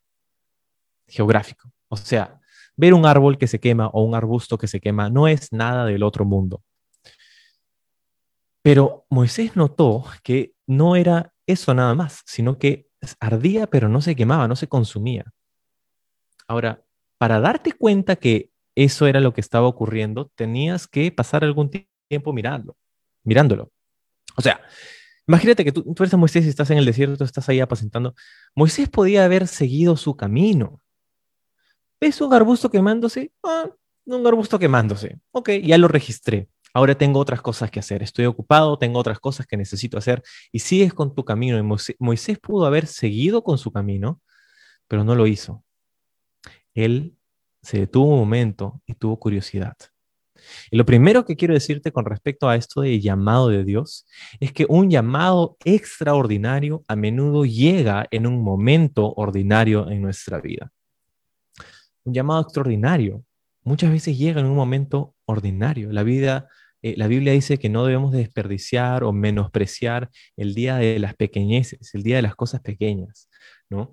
geográfico. 1.07 1.71
O 1.89 1.97
sea, 1.97 2.39
ver 2.75 2.93
un 2.93 3.05
árbol 3.05 3.37
que 3.37 3.47
se 3.47 3.59
quema 3.59 3.87
o 3.87 4.03
un 4.03 4.15
arbusto 4.15 4.57
que 4.57 4.67
se 4.67 4.79
quema 4.79 5.09
no 5.09 5.27
es 5.27 5.51
nada 5.51 5.85
del 5.85 6.03
otro 6.03 6.25
mundo. 6.25 6.63
Pero 8.61 9.05
Moisés 9.09 9.55
notó 9.55 10.05
que 10.23 10.53
no 10.65 10.95
era 10.95 11.33
eso 11.45 11.73
nada 11.73 11.93
más, 11.95 12.23
sino 12.25 12.57
que 12.57 12.87
ardía 13.19 13.67
pero 13.67 13.89
no 13.89 14.01
se 14.01 14.15
quemaba, 14.15 14.47
no 14.47 14.55
se 14.55 14.67
consumía. 14.67 15.25
Ahora, 16.47 16.83
para 17.17 17.39
darte 17.39 17.73
cuenta 17.73 18.15
que 18.15 18.51
eso 18.75 19.07
era 19.07 19.19
lo 19.19 19.33
que 19.33 19.41
estaba 19.41 19.67
ocurriendo, 19.67 20.31
tenías 20.35 20.87
que 20.87 21.11
pasar 21.11 21.43
algún 21.43 21.69
tiempo 22.09 22.33
mirando, 22.33 22.75
mirándolo. 23.23 23.71
O 24.35 24.41
sea, 24.41 24.61
imagínate 25.27 25.63
que 25.63 25.71
tú, 25.71 25.83
tú 25.93 26.03
eres 26.03 26.13
Moisés 26.15 26.45
y 26.45 26.49
estás 26.49 26.69
en 26.71 26.77
el 26.77 26.85
desierto, 26.85 27.23
estás 27.23 27.47
ahí 27.49 27.59
apacentando. 27.59 28.15
Moisés 28.55 28.89
podía 28.89 29.25
haber 29.25 29.47
seguido 29.47 29.95
su 29.97 30.15
camino. 30.15 30.82
¿Ves 32.03 32.19
un 32.19 32.33
arbusto 32.33 32.69
quemándose? 32.69 33.31
Ah, 33.43 33.69
un 34.07 34.27
arbusto 34.27 34.59
quemándose. 34.59 35.21
Ok, 35.31 35.51
ya 35.63 35.77
lo 35.77 35.87
registré. 35.87 36.49
Ahora 36.73 36.95
tengo 36.95 37.17
otras 37.17 37.41
cosas 37.41 37.71
que 37.71 37.79
hacer. 37.79 38.03
Estoy 38.03 38.25
ocupado, 38.25 38.77
tengo 38.77 38.99
otras 38.99 39.21
cosas 39.21 39.47
que 39.47 39.55
necesito 39.55 39.97
hacer. 39.97 40.21
Y 40.51 40.59
sigues 40.59 40.93
con 40.93 41.15
tu 41.15 41.23
camino. 41.23 41.63
Moisés 41.99 42.39
pudo 42.39 42.65
haber 42.65 42.87
seguido 42.87 43.41
con 43.41 43.57
su 43.57 43.71
camino, 43.71 44.19
pero 44.89 45.05
no 45.05 45.15
lo 45.15 45.27
hizo. 45.27 45.63
Él 46.73 47.15
se 47.61 47.79
detuvo 47.79 48.15
un 48.15 48.19
momento 48.19 48.81
y 48.85 48.95
tuvo 48.95 49.17
curiosidad. 49.17 49.77
Y 50.71 50.75
lo 50.75 50.85
primero 50.85 51.23
que 51.23 51.37
quiero 51.37 51.53
decirte 51.53 51.93
con 51.93 52.03
respecto 52.03 52.49
a 52.49 52.57
esto 52.57 52.81
de 52.81 52.99
llamado 52.99 53.47
de 53.47 53.63
Dios 53.63 54.05
es 54.41 54.51
que 54.51 54.65
un 54.67 54.89
llamado 54.89 55.55
extraordinario 55.63 56.83
a 56.89 56.97
menudo 56.97 57.45
llega 57.45 58.07
en 58.11 58.27
un 58.27 58.43
momento 58.43 59.13
ordinario 59.13 59.89
en 59.89 60.01
nuestra 60.01 60.41
vida. 60.41 60.69
Un 62.05 62.13
llamado 62.13 62.41
extraordinario 62.41 63.23
muchas 63.63 63.91
veces 63.91 64.17
llega 64.17 64.41
en 64.41 64.47
un 64.47 64.55
momento 64.55 65.15
ordinario. 65.25 65.91
La 65.91 66.03
vida, 66.03 66.47
eh, 66.81 66.95
la 66.97 67.07
Biblia 67.07 67.33
dice 67.33 67.57
que 67.57 67.69
no 67.69 67.85
debemos 67.85 68.11
desperdiciar 68.11 69.03
o 69.03 69.13
menospreciar 69.13 70.09
el 70.35 70.53
día 70.53 70.77
de 70.77 70.99
las 70.99 71.15
pequeñeces, 71.15 71.93
el 71.93 72.03
día 72.03 72.17
de 72.17 72.21
las 72.21 72.35
cosas 72.35 72.61
pequeñas, 72.61 73.29
¿no? 73.69 73.91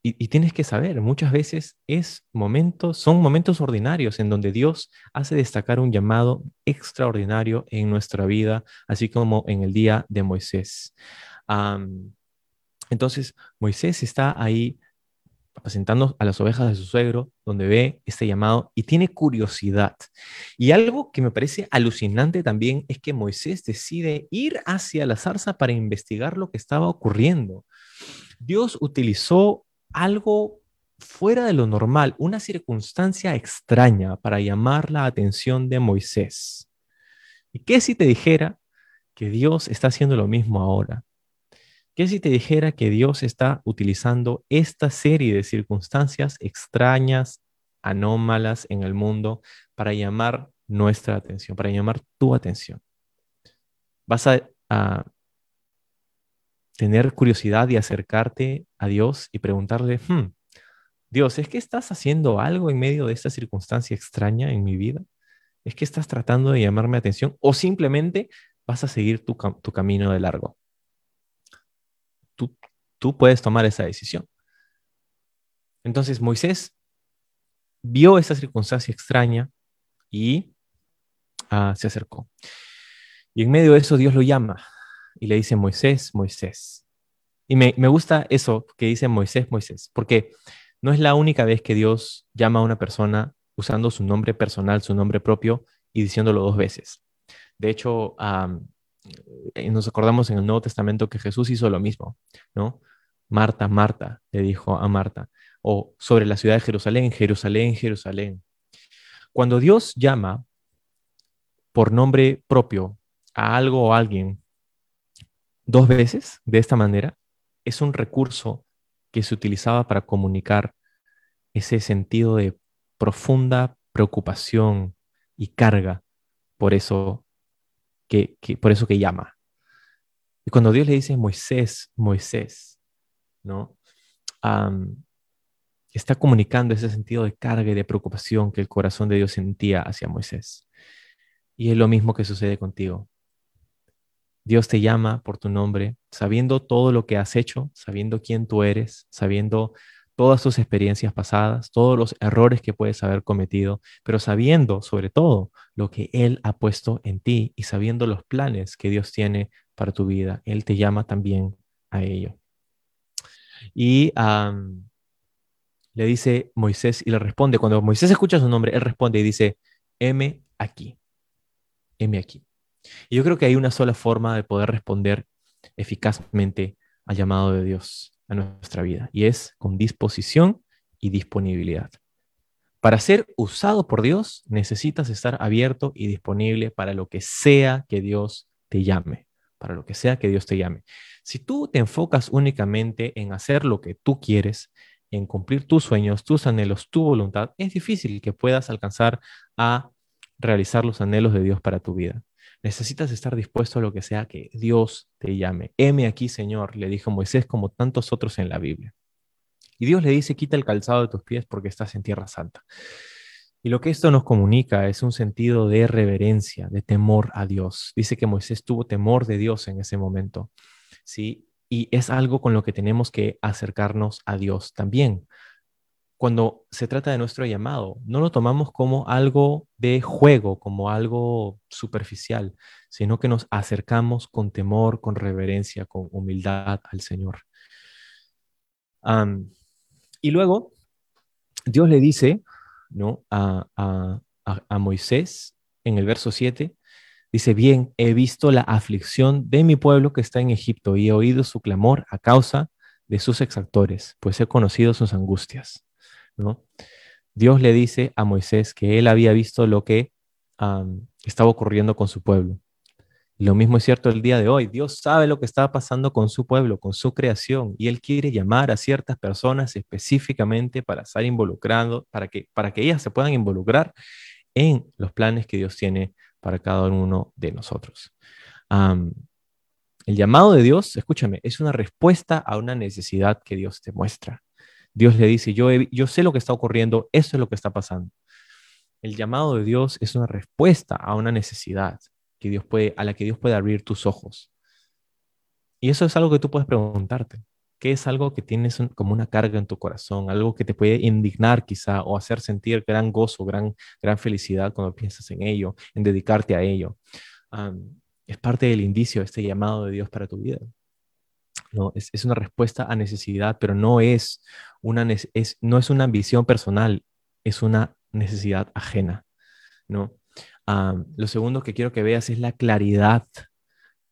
Y, 0.00 0.28
tienes 0.28 0.52
que 0.52 0.64
saber, 0.64 1.00
muchas 1.00 1.32
veces 1.32 1.76
es 1.86 2.24
momentos, 2.32 2.98
son 2.98 3.20
momentos 3.20 3.60
ordinarios 3.60 4.20
en 4.20 4.30
donde 4.30 4.52
Dios 4.52 4.90
hace 5.12 5.34
destacar 5.34 5.80
un 5.80 5.92
llamado 5.92 6.44
extraordinario 6.64 7.66
en 7.68 7.90
nuestra 7.90 8.24
vida, 8.24 8.64
así 8.86 9.08
como 9.08 9.44
en 9.48 9.64
el 9.64 9.72
día 9.72 10.06
de 10.08 10.22
Moisés. 10.22 10.94
entonces, 12.90 13.34
Moisés 13.58 14.02
está 14.02 14.34
ahí 14.40 14.78
apacentando 15.68 16.16
a 16.18 16.24
las 16.24 16.40
ovejas 16.40 16.66
de 16.66 16.74
su 16.74 16.84
suegro, 16.84 17.30
donde 17.44 17.66
ve 17.66 18.00
este 18.06 18.26
llamado 18.26 18.72
y 18.74 18.84
tiene 18.84 19.08
curiosidad. 19.08 19.96
Y 20.56 20.70
algo 20.70 21.12
que 21.12 21.20
me 21.20 21.30
parece 21.30 21.68
alucinante 21.70 22.42
también 22.42 22.86
es 22.88 22.98
que 22.98 23.12
Moisés 23.12 23.64
decide 23.64 24.28
ir 24.30 24.60
hacia 24.64 25.04
la 25.04 25.16
zarza 25.16 25.58
para 25.58 25.72
investigar 25.72 26.38
lo 26.38 26.50
que 26.50 26.56
estaba 26.56 26.88
ocurriendo. 26.88 27.66
Dios 28.38 28.78
utilizó 28.80 29.66
algo 29.92 30.62
fuera 30.98 31.44
de 31.44 31.52
lo 31.52 31.66
normal, 31.66 32.14
una 32.16 32.40
circunstancia 32.40 33.34
extraña 33.34 34.16
para 34.16 34.40
llamar 34.40 34.90
la 34.90 35.04
atención 35.04 35.68
de 35.68 35.80
Moisés. 35.80 36.70
¿Y 37.52 37.58
qué 37.58 37.82
si 37.82 37.94
te 37.94 38.04
dijera 38.04 38.58
que 39.14 39.28
Dios 39.28 39.68
está 39.68 39.88
haciendo 39.88 40.16
lo 40.16 40.28
mismo 40.28 40.62
ahora? 40.62 41.04
¿Qué 41.98 42.06
si 42.06 42.20
te 42.20 42.28
dijera 42.28 42.70
que 42.70 42.90
Dios 42.90 43.24
está 43.24 43.60
utilizando 43.64 44.44
esta 44.48 44.88
serie 44.88 45.34
de 45.34 45.42
circunstancias 45.42 46.36
extrañas, 46.38 47.42
anómalas 47.82 48.68
en 48.70 48.84
el 48.84 48.94
mundo 48.94 49.42
para 49.74 49.92
llamar 49.92 50.48
nuestra 50.68 51.16
atención, 51.16 51.56
para 51.56 51.70
llamar 51.70 52.00
tu 52.16 52.36
atención? 52.36 52.80
Vas 54.06 54.28
a, 54.28 54.48
tener 56.76 57.14
curiosidad 57.14 57.68
y 57.68 57.76
acercarte 57.76 58.64
a 58.78 58.86
Dios 58.86 59.28
y 59.32 59.40
preguntarle, 59.40 59.98
hmm, 60.06 60.32
Dios, 61.10 61.40
¿es 61.40 61.48
que 61.48 61.58
estás 61.58 61.90
haciendo 61.90 62.38
algo 62.38 62.70
en 62.70 62.78
medio 62.78 63.06
de 63.06 63.12
esta 63.12 63.28
circunstancia 63.28 63.96
extraña 63.96 64.52
en 64.52 64.62
mi 64.62 64.76
vida? 64.76 65.02
¿Es 65.64 65.74
que 65.74 65.84
estás 65.84 66.06
tratando 66.06 66.52
de 66.52 66.60
llamarme 66.60 66.96
atención 66.96 67.36
o 67.40 67.54
simplemente 67.54 68.28
vas 68.68 68.84
a 68.84 68.86
seguir 68.86 69.24
tu, 69.24 69.36
camino 69.36 70.12
de 70.12 70.20
largo? 70.20 70.56
Tú, 72.38 72.56
tú 72.98 73.18
puedes 73.18 73.42
tomar 73.42 73.66
esa 73.66 73.84
decisión. 73.84 74.26
Entonces 75.82 76.20
Moisés 76.20 76.74
vio 77.82 78.18
esa 78.18 78.34
circunstancia 78.34 78.92
extraña 78.92 79.50
y 80.10 80.52
ah, 81.50 81.74
se 81.76 81.88
acercó. 81.88 82.28
Y 83.34 83.42
en 83.42 83.50
medio 83.50 83.72
de 83.72 83.80
eso 83.80 83.96
Dios 83.96 84.14
lo 84.14 84.22
llama 84.22 84.64
y 85.18 85.26
le 85.26 85.34
dice 85.34 85.56
Moisés, 85.56 86.14
Moisés. 86.14 86.86
Y 87.46 87.56
me, 87.56 87.72
gusta 87.88 88.26
eso 88.28 88.66
que 88.76 88.86
dice 88.86 89.08
Moisés, 89.08 89.50
Moisés, 89.50 89.90
porque 89.94 90.32
no 90.82 90.92
es 90.92 91.00
la 91.00 91.14
única 91.14 91.44
vez 91.44 91.62
que 91.62 91.74
Dios 91.74 92.28
llama 92.34 92.60
a 92.60 92.62
una 92.62 92.78
persona 92.78 93.34
usando 93.56 93.90
su 93.90 94.04
nombre 94.04 94.34
personal, 94.34 94.82
su 94.82 94.94
nombre 94.94 95.18
propio 95.18 95.64
y 95.92 96.02
diciéndolo 96.02 96.42
dos 96.42 96.56
veces. 96.56 97.02
De 97.56 97.70
hecho, 97.70 98.14
eh, 99.54 99.70
nos 99.70 99.88
acordamos 99.88 100.30
en 100.30 100.38
el 100.38 100.46
Nuevo 100.46 100.60
Testamento 100.60 101.08
que 101.08 101.18
Jesús 101.18 101.50
hizo 101.50 101.70
lo 101.70 101.80
mismo, 101.80 102.16
¿no? 102.54 102.80
Marta, 103.28 103.68
Marta, 103.68 104.22
le 104.32 104.42
dijo 104.42 104.76
a 104.76 104.88
Marta, 104.88 105.28
o 105.62 105.94
sobre 105.98 106.26
la 106.26 106.36
ciudad 106.36 106.56
de 106.56 106.60
Jerusalén, 106.60 107.12
Jerusalén, 107.12 107.74
Jerusalén. 107.74 108.42
Cuando 109.32 109.60
Dios 109.60 109.94
llama 109.96 110.44
por 111.72 111.92
nombre 111.92 112.42
propio 112.46 112.98
a 113.34 113.56
algo 113.56 113.88
o 113.88 113.94
a 113.94 113.98
alguien, 113.98 114.42
dos 115.66 115.86
veces 115.86 116.40
de 116.44 116.58
esta 116.58 116.76
manera, 116.76 117.16
es 117.64 117.82
un 117.82 117.92
recurso 117.92 118.64
que 119.10 119.22
se 119.22 119.34
utilizaba 119.34 119.86
para 119.86 120.00
comunicar 120.00 120.74
ese 121.52 121.80
sentido 121.80 122.36
de 122.36 122.58
profunda 122.96 123.76
preocupación 123.92 124.94
y 125.36 125.48
carga 125.48 126.02
por 126.58 126.74
eso 126.74 127.24
que, 128.08 128.36
por 128.60 128.72
eso 128.72 128.86
que 128.86 128.98
llama. 128.98 129.36
Y 130.44 130.50
cuando 130.50 130.72
Dios 130.72 130.86
le 130.86 130.94
dice 130.94 131.16
Moisés, 131.16 131.90
Moisés, 131.94 132.78
¿no? 133.42 133.76
está 135.92 136.14
comunicando 136.14 136.74
ese 136.74 136.88
sentido 136.88 137.24
de 137.24 137.34
carga 137.34 137.70
y 137.70 137.74
de 137.74 137.84
preocupación 137.84 138.52
que 138.52 138.60
el 138.60 138.68
corazón 138.68 139.08
de 139.08 139.16
Dios 139.16 139.32
sentía 139.32 139.82
hacia 139.82 140.08
Moisés. 140.08 140.66
Y 141.56 141.70
es 141.70 141.76
lo 141.76 141.88
mismo 141.88 142.14
que 142.14 142.24
sucede 142.24 142.56
contigo. 142.56 143.08
Dios 144.44 144.68
te 144.68 144.80
llama 144.80 145.22
por 145.22 145.38
tu 145.38 145.50
nombre, 145.50 145.96
sabiendo 146.10 146.62
todo 146.62 146.92
lo 146.92 147.04
que 147.04 147.16
has 147.18 147.36
hecho, 147.36 147.70
sabiendo 147.74 148.22
quién 148.22 148.46
tú 148.46 148.62
eres, 148.62 149.06
sabiendo 149.10 149.74
todas 150.18 150.42
tus 150.42 150.58
experiencias 150.58 151.12
pasadas, 151.12 151.70
todos 151.70 151.96
los 151.96 152.16
errores 152.18 152.60
que 152.60 152.74
puedes 152.74 153.04
haber 153.04 153.22
cometido, 153.22 153.80
pero 154.02 154.18
sabiendo 154.18 154.82
sobre 154.82 155.10
todo 155.10 155.52
lo 155.76 155.92
que 155.92 156.10
Él 156.12 156.40
ha 156.42 156.58
puesto 156.58 157.00
en 157.04 157.20
ti 157.20 157.52
y 157.54 157.62
sabiendo 157.62 158.04
los 158.04 158.24
planes 158.24 158.76
que 158.76 158.90
Dios 158.90 159.12
tiene 159.12 159.48
para 159.76 159.92
tu 159.92 160.06
vida. 160.06 160.42
Él 160.44 160.64
te 160.64 160.74
llama 160.74 161.04
también 161.04 161.56
a 161.90 162.02
ello. 162.02 162.36
Y 163.72 164.12
le 165.94 166.04
dice 166.04 166.50
Moisés 166.56 167.00
y 167.06 167.12
le 167.12 167.20
responde, 167.20 167.60
cuando 167.60 167.80
Moisés 167.80 168.10
escucha 168.10 168.40
su 168.40 168.48
nombre, 168.48 168.74
él 168.74 168.80
responde 168.80 169.20
y 169.20 169.22
dice, 169.22 169.56
heme 170.00 170.42
aquí, 170.58 170.98
heme 171.96 172.18
aquí. 172.18 172.44
Y 173.08 173.14
yo 173.14 173.22
creo 173.22 173.38
que 173.38 173.46
hay 173.46 173.54
una 173.54 173.70
sola 173.70 173.94
forma 173.94 174.34
de 174.34 174.42
poder 174.42 174.68
responder 174.68 175.26
eficazmente 175.76 176.76
al 177.06 177.14
llamado 177.14 177.52
de 177.52 177.62
Dios 177.62 178.17
a 178.28 178.34
nuestra 178.34 178.82
vida, 178.82 179.10
y 179.12 179.24
es 179.24 179.54
con 179.58 179.78
disposición 179.78 180.62
y 181.00 181.10
disponibilidad. 181.10 181.90
Para 182.80 183.00
ser 183.00 183.26
usado 183.36 183.88
por 183.88 184.02
Dios, 184.02 184.44
necesitas 184.46 185.10
estar 185.10 185.36
abierto 185.40 185.92
y 185.94 186.06
disponible 186.06 186.70
para 186.70 186.94
lo 186.94 187.08
que 187.08 187.20
sea 187.20 187.84
que 187.88 188.00
Dios 188.00 188.48
te 188.68 188.84
llame, 188.84 189.26
para 189.58 189.74
lo 189.74 189.84
que 189.84 189.94
sea 189.94 190.18
que 190.18 190.28
Dios 190.28 190.46
te 190.46 190.56
llame. 190.56 190.84
Si 191.24 191.40
tú 191.40 191.68
te 191.68 191.80
enfocas 191.80 192.28
únicamente 192.30 193.20
en 193.20 193.32
hacer 193.32 193.64
lo 193.64 193.80
que 193.80 193.94
tú 193.94 194.20
quieres, 194.20 194.70
en 195.10 195.26
cumplir 195.26 195.66
tus 195.66 195.84
sueños, 195.84 196.22
tus 196.22 196.46
anhelos, 196.46 196.88
tu 196.90 197.02
voluntad, 197.02 197.50
es 197.58 197.72
difícil 197.72 198.20
que 198.20 198.32
puedas 198.32 198.70
alcanzar 198.70 199.20
a 199.56 199.90
realizar 200.38 200.84
los 200.84 201.00
anhelos 201.00 201.32
de 201.32 201.42
Dios 201.42 201.60
para 201.60 201.80
tu 201.80 201.94
vida. 201.94 202.22
Necesitas 202.62 203.10
estar 203.10 203.36
dispuesto 203.36 203.78
a 203.78 203.82
lo 203.82 203.92
que 203.92 204.02
sea 204.02 204.26
que 204.26 204.50
Dios 204.52 205.08
te 205.18 205.36
llame. 205.36 205.72
Heme 205.76 206.06
aquí, 206.06 206.28
Señor, 206.28 206.76
le 206.76 206.88
dijo 206.88 207.10
Moisés 207.10 207.46
como 207.46 207.70
tantos 207.70 208.12
otros 208.12 208.38
en 208.38 208.48
la 208.48 208.58
Biblia. 208.58 208.94
Y 209.78 209.86
Dios 209.86 210.02
le 210.02 210.10
dice, 210.10 210.34
quita 210.34 210.56
el 210.56 210.64
calzado 210.64 211.02
de 211.02 211.08
tus 211.08 211.22
pies 211.22 211.46
porque 211.46 211.68
estás 211.68 211.94
en 211.94 212.02
tierra 212.02 212.26
santa. 212.26 212.64
Y 213.62 213.68
lo 213.70 213.80
que 213.80 213.90
esto 213.90 214.10
nos 214.10 214.24
comunica 214.24 214.88
es 214.88 215.02
un 215.02 215.12
sentido 215.12 215.68
de 215.68 215.86
reverencia, 215.86 216.68
de 216.68 216.82
temor 216.82 217.30
a 217.34 217.46
Dios. 217.46 217.92
Dice 217.94 218.16
que 218.16 218.26
Moisés 218.26 218.64
tuvo 218.64 218.86
temor 218.86 219.26
de 219.26 219.38
Dios 219.38 219.68
en 219.68 219.80
ese 219.80 219.96
momento. 219.96 220.50
¿sí? 221.04 221.48
Y 221.68 221.88
es 221.90 222.10
algo 222.10 222.40
con 222.40 222.54
lo 222.54 222.62
que 222.62 222.72
tenemos 222.72 223.10
que 223.10 223.38
acercarnos 223.42 224.20
a 224.26 224.36
Dios 224.36 224.72
también. 224.74 225.26
Cuando 226.18 226.66
se 226.70 226.88
trata 226.88 227.10
de 227.10 227.18
nuestro 227.18 227.46
llamado, 227.46 227.96
no 228.04 228.20
lo 228.20 228.30
tomamos 228.30 228.70
como 228.72 229.08
algo 229.08 229.68
de 229.78 230.02
juego, 230.02 230.58
como 230.58 230.90
algo 230.90 231.60
superficial, 231.70 232.54
sino 232.90 233.18
que 233.18 233.28
nos 233.28 233.46
acercamos 233.50 234.28
con 234.28 234.50
temor, 234.50 235.00
con 235.00 235.14
reverencia, 235.14 235.86
con 235.86 236.08
humildad 236.10 236.80
al 236.90 237.00
Señor. 237.00 237.38
y 240.20 240.30
luego, 240.30 240.72
Dios 241.64 241.88
le 241.88 242.00
dice 242.00 242.42
¿no? 242.90 243.24
a, 243.30 243.66
a 244.44 244.78
Moisés 244.78 245.56
en 245.84 245.98
el 245.98 246.04
verso 246.04 246.30
7, 246.32 246.74
Dice, 247.30 247.52
bien, 247.52 247.92
he 247.98 248.14
visto 248.14 248.50
la 248.50 248.62
aflicción 248.62 249.50
de 249.50 249.62
mi 249.62 249.76
pueblo 249.76 250.14
que 250.14 250.22
está 250.22 250.40
en 250.40 250.50
Egipto 250.50 250.96
y 250.96 251.08
he 251.08 251.12
oído 251.12 251.44
su 251.44 251.60
clamor 251.60 252.06
a 252.10 252.18
causa 252.18 252.70
de 253.06 253.18
sus 253.18 253.42
exactores, 253.42 254.16
pues 254.20 254.40
he 254.40 254.46
conocido 254.46 254.94
sus 254.94 255.12
angustias. 255.12 255.87
Dios 257.34 257.60
le 257.60 257.72
dice 257.72 258.12
a 258.16 258.24
Moisés 258.24 258.74
que 258.74 258.98
él 258.98 259.06
había 259.06 259.32
visto 259.32 259.66
lo 259.66 259.84
que 259.84 260.12
estaba 261.24 261.50
ocurriendo 261.50 261.94
con 261.96 262.08
su 262.08 262.22
pueblo. 262.22 262.58
Lo 263.40 263.54
mismo 263.54 263.76
es 263.76 263.84
cierto 263.84 264.08
el 264.08 264.20
día 264.20 264.40
de 264.40 264.48
hoy. 264.48 264.66
Dios 264.66 264.98
sabe 264.98 265.28
lo 265.28 265.38
que 265.38 265.46
está 265.46 265.70
pasando 265.70 266.12
con 266.12 266.28
su 266.28 266.44
pueblo, 266.44 266.80
con 266.80 266.92
su 266.92 267.14
creación, 267.14 267.76
y 267.78 267.86
Él 267.86 268.00
quiere 268.00 268.32
llamar 268.32 268.72
a 268.72 268.76
ciertas 268.76 269.16
personas 269.16 269.76
específicamente 269.76 270.82
para 270.82 271.02
estar 271.02 271.24
involucrando, 271.24 272.08
para 272.10 272.26
que, 272.26 272.48
para 272.52 272.72
que 272.72 272.82
ellas 272.82 273.00
se 273.00 273.12
puedan 273.12 273.32
involucrar 273.32 273.94
en 274.54 274.92
los 274.96 275.12
planes 275.12 275.46
que 275.46 275.56
Dios 275.56 275.76
tiene 275.76 276.14
para 276.40 276.58
cada 276.58 276.88
uno 276.88 277.32
de 277.36 277.52
nosotros. 277.52 278.12
el 278.70 280.16
llamado 280.16 280.52
de 280.52 280.62
Dios, 280.62 280.96
escúchame, 280.96 281.38
es 281.44 281.60
una 281.60 281.70
respuesta 281.70 282.38
a 282.38 282.56
una 282.56 282.74
necesidad 282.74 283.40
que 283.44 283.54
Dios 283.54 283.80
te 283.80 283.92
muestra. 283.92 284.42
Dios 284.98 285.16
le 285.16 285.28
dice, 285.28 285.54
yo, 285.54 285.70
yo 285.70 286.08
sé 286.08 286.24
lo 286.24 286.32
que 286.32 286.38
está 286.38 286.52
ocurriendo, 286.52 287.08
esto 287.12 287.36
es 287.36 287.38
lo 287.40 287.48
que 287.48 287.54
está 287.54 287.70
pasando. 287.70 288.10
El 289.00 289.14
llamado 289.14 289.54
de 289.54 289.62
Dios 289.62 289.96
es 290.00 290.16
una 290.16 290.26
respuesta 290.26 290.96
a 290.96 291.14
una 291.14 291.30
necesidad 291.30 292.00
que 292.40 292.50
Dios 292.50 292.64
puede, 292.64 292.94
a 292.96 293.04
la 293.04 293.14
que 293.14 293.22
Dios 293.22 293.38
puede 293.38 293.54
abrir 293.54 293.84
tus 293.84 294.06
ojos. 294.06 294.50
Y 295.80 295.90
eso 295.90 296.04
es 296.04 296.16
algo 296.16 296.30
que 296.30 296.40
tú 296.40 296.50
puedes 296.50 296.66
preguntarte. 296.66 297.44
¿Qué 297.78 297.92
es 297.92 298.08
algo 298.08 298.34
que 298.34 298.42
tienes 298.42 298.78
como 298.96 299.12
una 299.12 299.28
carga 299.28 299.56
en 299.56 299.66
tu 299.66 299.78
corazón? 299.78 300.30
Algo 300.30 300.56
que 300.56 300.64
te 300.64 300.74
puede 300.74 300.96
indignar 300.96 301.64
quizá 301.64 302.02
o 302.02 302.16
hacer 302.16 302.40
sentir 302.40 302.82
gran 302.84 303.12
gozo, 303.12 303.44
gran, 303.44 303.76
gran 304.02 304.18
felicidad 304.18 304.74
cuando 304.74 304.96
piensas 304.96 305.30
en 305.30 305.42
ello, 305.42 305.76
en 305.94 306.02
dedicarte 306.02 306.56
a 306.56 306.62
ello. 306.62 306.98
es 308.26 308.38
parte 308.38 308.66
del 308.66 308.80
indicio, 308.80 309.22
este 309.22 309.44
llamado 309.44 309.84
de 309.84 309.92
Dios 309.92 310.10
para 310.10 310.26
tu 310.26 310.38
vida. 310.38 310.58
¿No? 311.72 311.92
Es, 311.94 312.24
una 312.24 312.34
respuesta 312.34 312.84
a 312.84 312.96
necesidad, 312.96 313.58
pero 313.58 313.74
no 313.74 314.00
es, 314.00 314.42
una, 314.80 315.06
es, 315.34 315.58
no 315.60 315.78
es 315.78 315.90
una 315.90 316.04
ambición 316.04 316.44
personal, 316.44 317.04
es 317.44 317.62
una 317.62 317.94
necesidad 318.12 318.70
ajena. 318.74 319.24
¿no? 319.86 320.12
lo 321.16 321.26
segundo 321.26 321.62
que 321.62 321.72
quiero 321.72 321.92
que 321.92 322.02
veas 322.02 322.28
es 322.28 322.38
la 322.38 322.52
claridad 322.52 323.26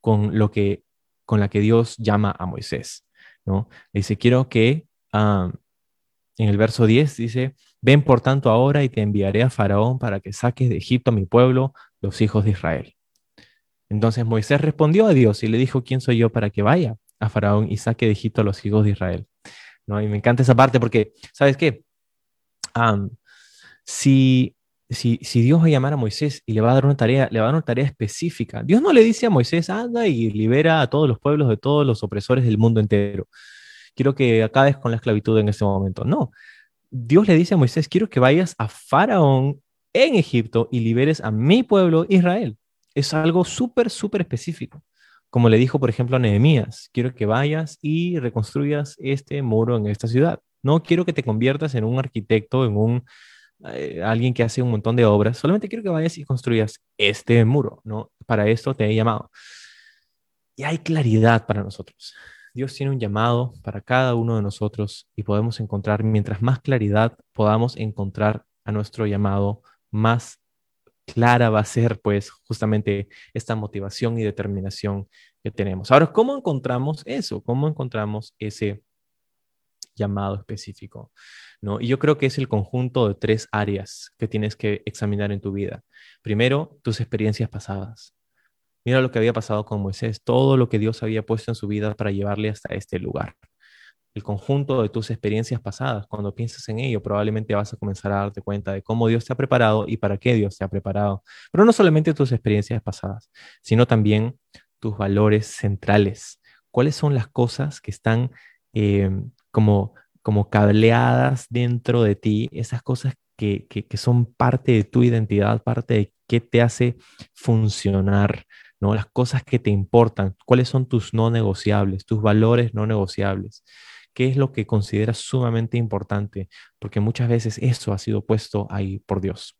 con, 0.01 0.39
lo 0.39 0.51
que, 0.51 0.85
con 1.27 1.39
la 1.39 1.49
que 1.49 1.61
Dios 1.61 1.97
llama 1.99 2.35
a 2.39 2.47
Moisés. 2.47 3.07
¿no? 3.45 3.69
Dice, 3.93 4.17
quiero 4.17 4.49
que, 4.49 4.87
en 5.13 6.49
el 6.49 6.57
verso 6.57 6.87
10 6.87 7.17
dice, 7.17 7.55
ven 7.83 8.03
por 8.03 8.23
tanto 8.23 8.51
ahora 8.51 8.83
y 8.85 8.89
te 8.89 9.03
enviaré 9.03 9.43
a 9.43 9.51
Faraón 9.51 9.99
para 9.99 10.21
que 10.21 10.33
saques 10.33 10.71
de 10.71 10.79
Egipto 10.79 11.11
a 11.11 11.15
mi 11.15 11.27
pueblo, 11.27 11.75
los 12.01 12.21
hijos 12.23 12.45
de 12.45 12.53
Israel. 12.53 12.95
Entonces 13.89 14.25
Moisés 14.25 14.61
respondió 14.61 15.07
a 15.07 15.15
Dios 15.15 15.43
y 15.43 15.49
le 15.49 15.59
dijo, 15.59 15.85
¿quién 15.85 16.01
soy 16.01 16.19
yo 16.19 16.31
para 16.31 16.51
que 16.51 16.63
vaya 16.63 16.97
a 17.21 17.29
Faraón 17.29 17.71
y 17.71 17.77
saque 17.77 18.07
de 18.07 18.13
Egipto 18.13 18.41
a 18.41 18.45
los 18.45 18.65
hijos 18.65 18.85
de 18.85 18.91
Israel? 18.91 19.27
¿No? 19.87 20.01
Y 20.01 20.09
me 20.09 20.17
encanta 20.17 20.43
esa 20.43 20.55
parte 20.55 20.81
porque, 20.81 21.13
¿sabes 21.33 21.57
qué? 21.57 21.83
si, 23.85 24.55
si, 24.91 25.19
si, 25.23 25.41
Dios 25.41 25.61
va 25.63 25.67
a 25.67 25.69
llamar 25.69 25.95
a 25.95 25.97
Moisés 25.97 26.43
y 26.45 26.53
le 26.53 26.61
va 26.61 26.73
a 26.73 26.75
dar 26.75 26.85
una 26.85 26.97
tarea, 26.97 27.29
le 27.31 27.41
va 27.41 27.47
a 27.47 27.49
dar 27.49 27.55
una 27.55 27.65
tarea 27.65 27.87
específica. 27.87 28.63
Dios 28.63 28.83
no 28.83 28.93
le 28.93 29.03
dice 29.03 29.27
a 29.27 29.31
Moisés, 29.31 29.71
anda 29.71 30.07
y 30.07 30.31
libera 30.31 30.83
a 30.83 30.91
todos 30.91 31.09
los 31.09 31.19
pueblos 31.19 31.49
de 31.49 31.57
todos 31.57 31.87
los 31.87 32.03
opresores 32.03 32.45
del 32.45 32.59
mundo 32.59 32.81
entero. 32.81 33.29
Quiero 33.95 34.15
que 34.15 34.43
acabes 34.43 34.77
con 34.77 34.91
la 34.91 34.97
esclavitud 34.97 35.39
en 35.39 35.49
este 35.49 35.65
momento. 35.65 36.05
No. 36.05 36.31
Dios 36.91 37.27
le 37.27 37.35
dice 37.35 37.55
a 37.55 37.57
Moisés, 37.57 37.89
quiero 37.89 38.11
que 38.11 38.21
vayas 38.21 38.55
a 38.59 38.69
Faraón 38.69 39.63
en 39.95 40.15
Egipto 40.15 40.69
y 40.71 40.81
liberes 40.81 41.23
a 41.23 41.31
mi 41.31 41.63
pueblo 41.63 42.05
Israel. 42.09 42.59
Es 42.95 43.15
algo 43.15 43.45
súper, 43.45 43.91
súper 43.91 44.23
específico. 44.23 44.83
Como 45.31 45.49
le 45.49 45.59
dijo, 45.59 45.79
por 45.81 45.91
ejemplo, 45.91 46.17
a 46.17 46.19
Nehemías, 46.19 46.89
quiero 46.93 47.15
que 47.15 47.27
vayas 47.27 47.79
y 47.83 48.19
reconstruyas 48.19 48.97
este 48.99 49.43
muro 49.43 49.77
en 49.77 49.87
esta 49.87 50.07
ciudad. 50.09 50.41
No 50.63 50.83
quiero 50.83 51.05
que 51.05 51.13
te 51.13 51.23
conviertas 51.23 51.75
en 51.75 51.85
un 51.85 51.99
arquitecto, 51.99 52.65
en 52.65 52.77
un 52.77 53.05
eh, 53.65 54.03
alguien 54.03 54.35
que 54.35 54.43
hace 54.43 54.61
un 54.63 54.71
montón 54.71 54.97
de 54.97 55.07
obras, 55.07 55.39
solamente 55.39 55.69
quiero 55.69 55.83
que 55.83 55.89
vayas 55.89 56.19
y 56.19 56.25
construyas 56.25 56.83
este 56.99 57.45
muro, 57.45 57.81
¿no? 57.85 58.13
Para 58.27 58.49
esto 58.49 58.75
te 58.75 58.85
he 58.87 58.95
llamado. 58.95 59.31
Y 60.57 60.65
hay 60.65 60.79
claridad 60.79 61.47
para 61.47 61.63
nosotros. 61.63 62.15
Dios 62.55 62.75
tiene 62.75 62.93
un 62.93 63.01
llamado 63.01 63.53
para 63.63 63.81
cada 63.83 64.15
uno 64.15 64.37
de 64.37 64.43
nosotros 64.43 65.09
y 65.15 65.23
podemos 65.23 65.61
encontrar, 65.61 66.03
mientras 66.05 66.43
más 66.43 66.61
claridad 66.61 67.17
podamos 67.33 67.77
encontrar 67.77 68.45
a 68.65 68.73
nuestro 68.73 69.07
llamado, 69.07 69.63
más 69.91 70.41
clara 71.07 71.51
va 71.51 71.61
a 71.61 71.65
ser 71.65 72.01
pues 72.01 72.31
justamente 72.31 73.09
esta 73.33 73.55
motivación 73.55 74.19
y 74.19 74.23
determinación 74.23 75.09
que 75.43 75.51
tenemos. 75.51 75.91
Ahora, 75.91 76.13
¿cómo 76.13 76.37
encontramos 76.37 77.03
eso? 77.07 77.43
¿Cómo 77.43 77.69
encontramos 77.69 78.35
ese 78.39 78.83
llamado 79.95 80.37
específico? 80.37 81.13
¿no? 81.61 81.81
Y 81.81 81.87
yo 81.87 81.99
creo 81.99 82.19
que 82.19 82.27
es 82.27 82.39
el 82.39 82.49
conjunto 82.49 83.09
de 83.09 83.15
tres 83.15 83.49
áreas 83.53 84.13
que 84.19 84.29
tienes 84.29 84.57
que 84.57 84.83
examinar 84.85 85.33
en 85.33 85.41
tu 85.41 85.53
vida. 85.53 85.83
Primero, 86.23 86.79
tus 86.83 87.01
experiencias 87.01 87.49
pasadas. 87.49 88.15
Mira 88.85 89.01
lo 89.01 89.11
que 89.11 89.19
había 89.19 89.33
pasado 89.33 89.65
con 89.65 89.81
Moisés, 89.81 90.23
todo 90.23 90.57
lo 90.57 90.69
que 90.69 90.79
Dios 90.79 91.03
había 91.03 91.25
puesto 91.25 91.51
en 91.51 91.57
su 91.57 91.67
vida 91.67 91.95
para 91.95 92.13
llevarle 92.13 92.51
hasta 92.51 92.75
este 92.75 92.99
lugar. 92.99 93.35
El 94.17 94.25
conjunto 94.25 94.83
de 94.83 94.89
tus 94.89 95.11
experiencias 95.11 95.61
pasadas, 95.61 96.07
cuando 96.09 96.35
piensas 96.35 96.67
en 96.69 96.81
ello, 96.81 97.03
probablemente 97.03 97.55
vas 97.55 97.73
a 97.73 97.77
comenzar 97.77 98.11
a 98.13 98.17
darte 98.17 98.43
cuenta 98.43 98.73
de 98.73 98.83
cómo 98.83 99.07
Dios 99.07 99.25
te 99.25 99.33
ha 99.33 99.37
preparado 99.37 99.85
y 99.87 99.99
para 99.99 100.17
qué 100.17 100.35
Dios 100.35 100.57
te 100.57 100.65
ha 100.65 100.69
preparado. 100.69 101.23
Pero 101.53 101.65
no 101.65 101.73
solamente 101.73 102.15
tus 102.15 102.33
experiencias 102.33 102.83
pasadas, 102.83 103.31
sino 103.63 103.87
también 103.87 104.39
tus 104.81 104.97
valores 104.97 105.47
centrales. 105.47 106.41
¿Cuáles 106.71 106.97
son 106.97 107.15
las 107.15 107.29
cosas 107.29 107.81
que 107.81 107.93
están 107.93 108.33
eh, 108.73 109.11
como 109.51 109.95
como 110.27 110.51
cableadas 110.51 111.47
dentro 111.51 112.03
de 112.03 112.17
ti, 112.17 112.49
esas 112.51 112.83
cosas 112.83 113.15
que, 113.37 113.69
son 113.95 114.27
parte 114.27 114.73
de 114.73 114.83
tu 114.83 115.05
identidad, 115.05 115.63
parte 115.63 115.95
de 115.95 116.13
qué 116.27 116.41
te 116.41 116.63
hace 116.63 116.97
funcionar, 117.33 118.45
¿no? 118.81 118.93
Las 118.97 119.07
cosas 119.07 119.45
que 119.45 119.61
te 119.61 119.71
importan, 119.71 120.35
cuáles 120.45 120.69
son 120.69 120.89
tus 120.89 121.15
no 121.15 121.31
negociables, 121.31 122.07
tus 122.07 122.21
valores 122.21 122.75
no 122.75 122.89
negociables, 122.89 123.63
qué 124.17 124.29
es 124.29 124.39
lo 124.39 124.51
que 124.51 124.67
consideras 124.67 125.19
sumamente 125.19 125.77
importante, 125.77 126.49
porque 126.79 127.01
muchas 127.01 127.29
veces 127.29 127.59
eso 127.59 127.93
ha 127.93 127.99
sido 127.99 128.25
puesto 128.25 128.67
ahí 128.71 129.01
por 129.01 129.21
Dios. 129.21 129.59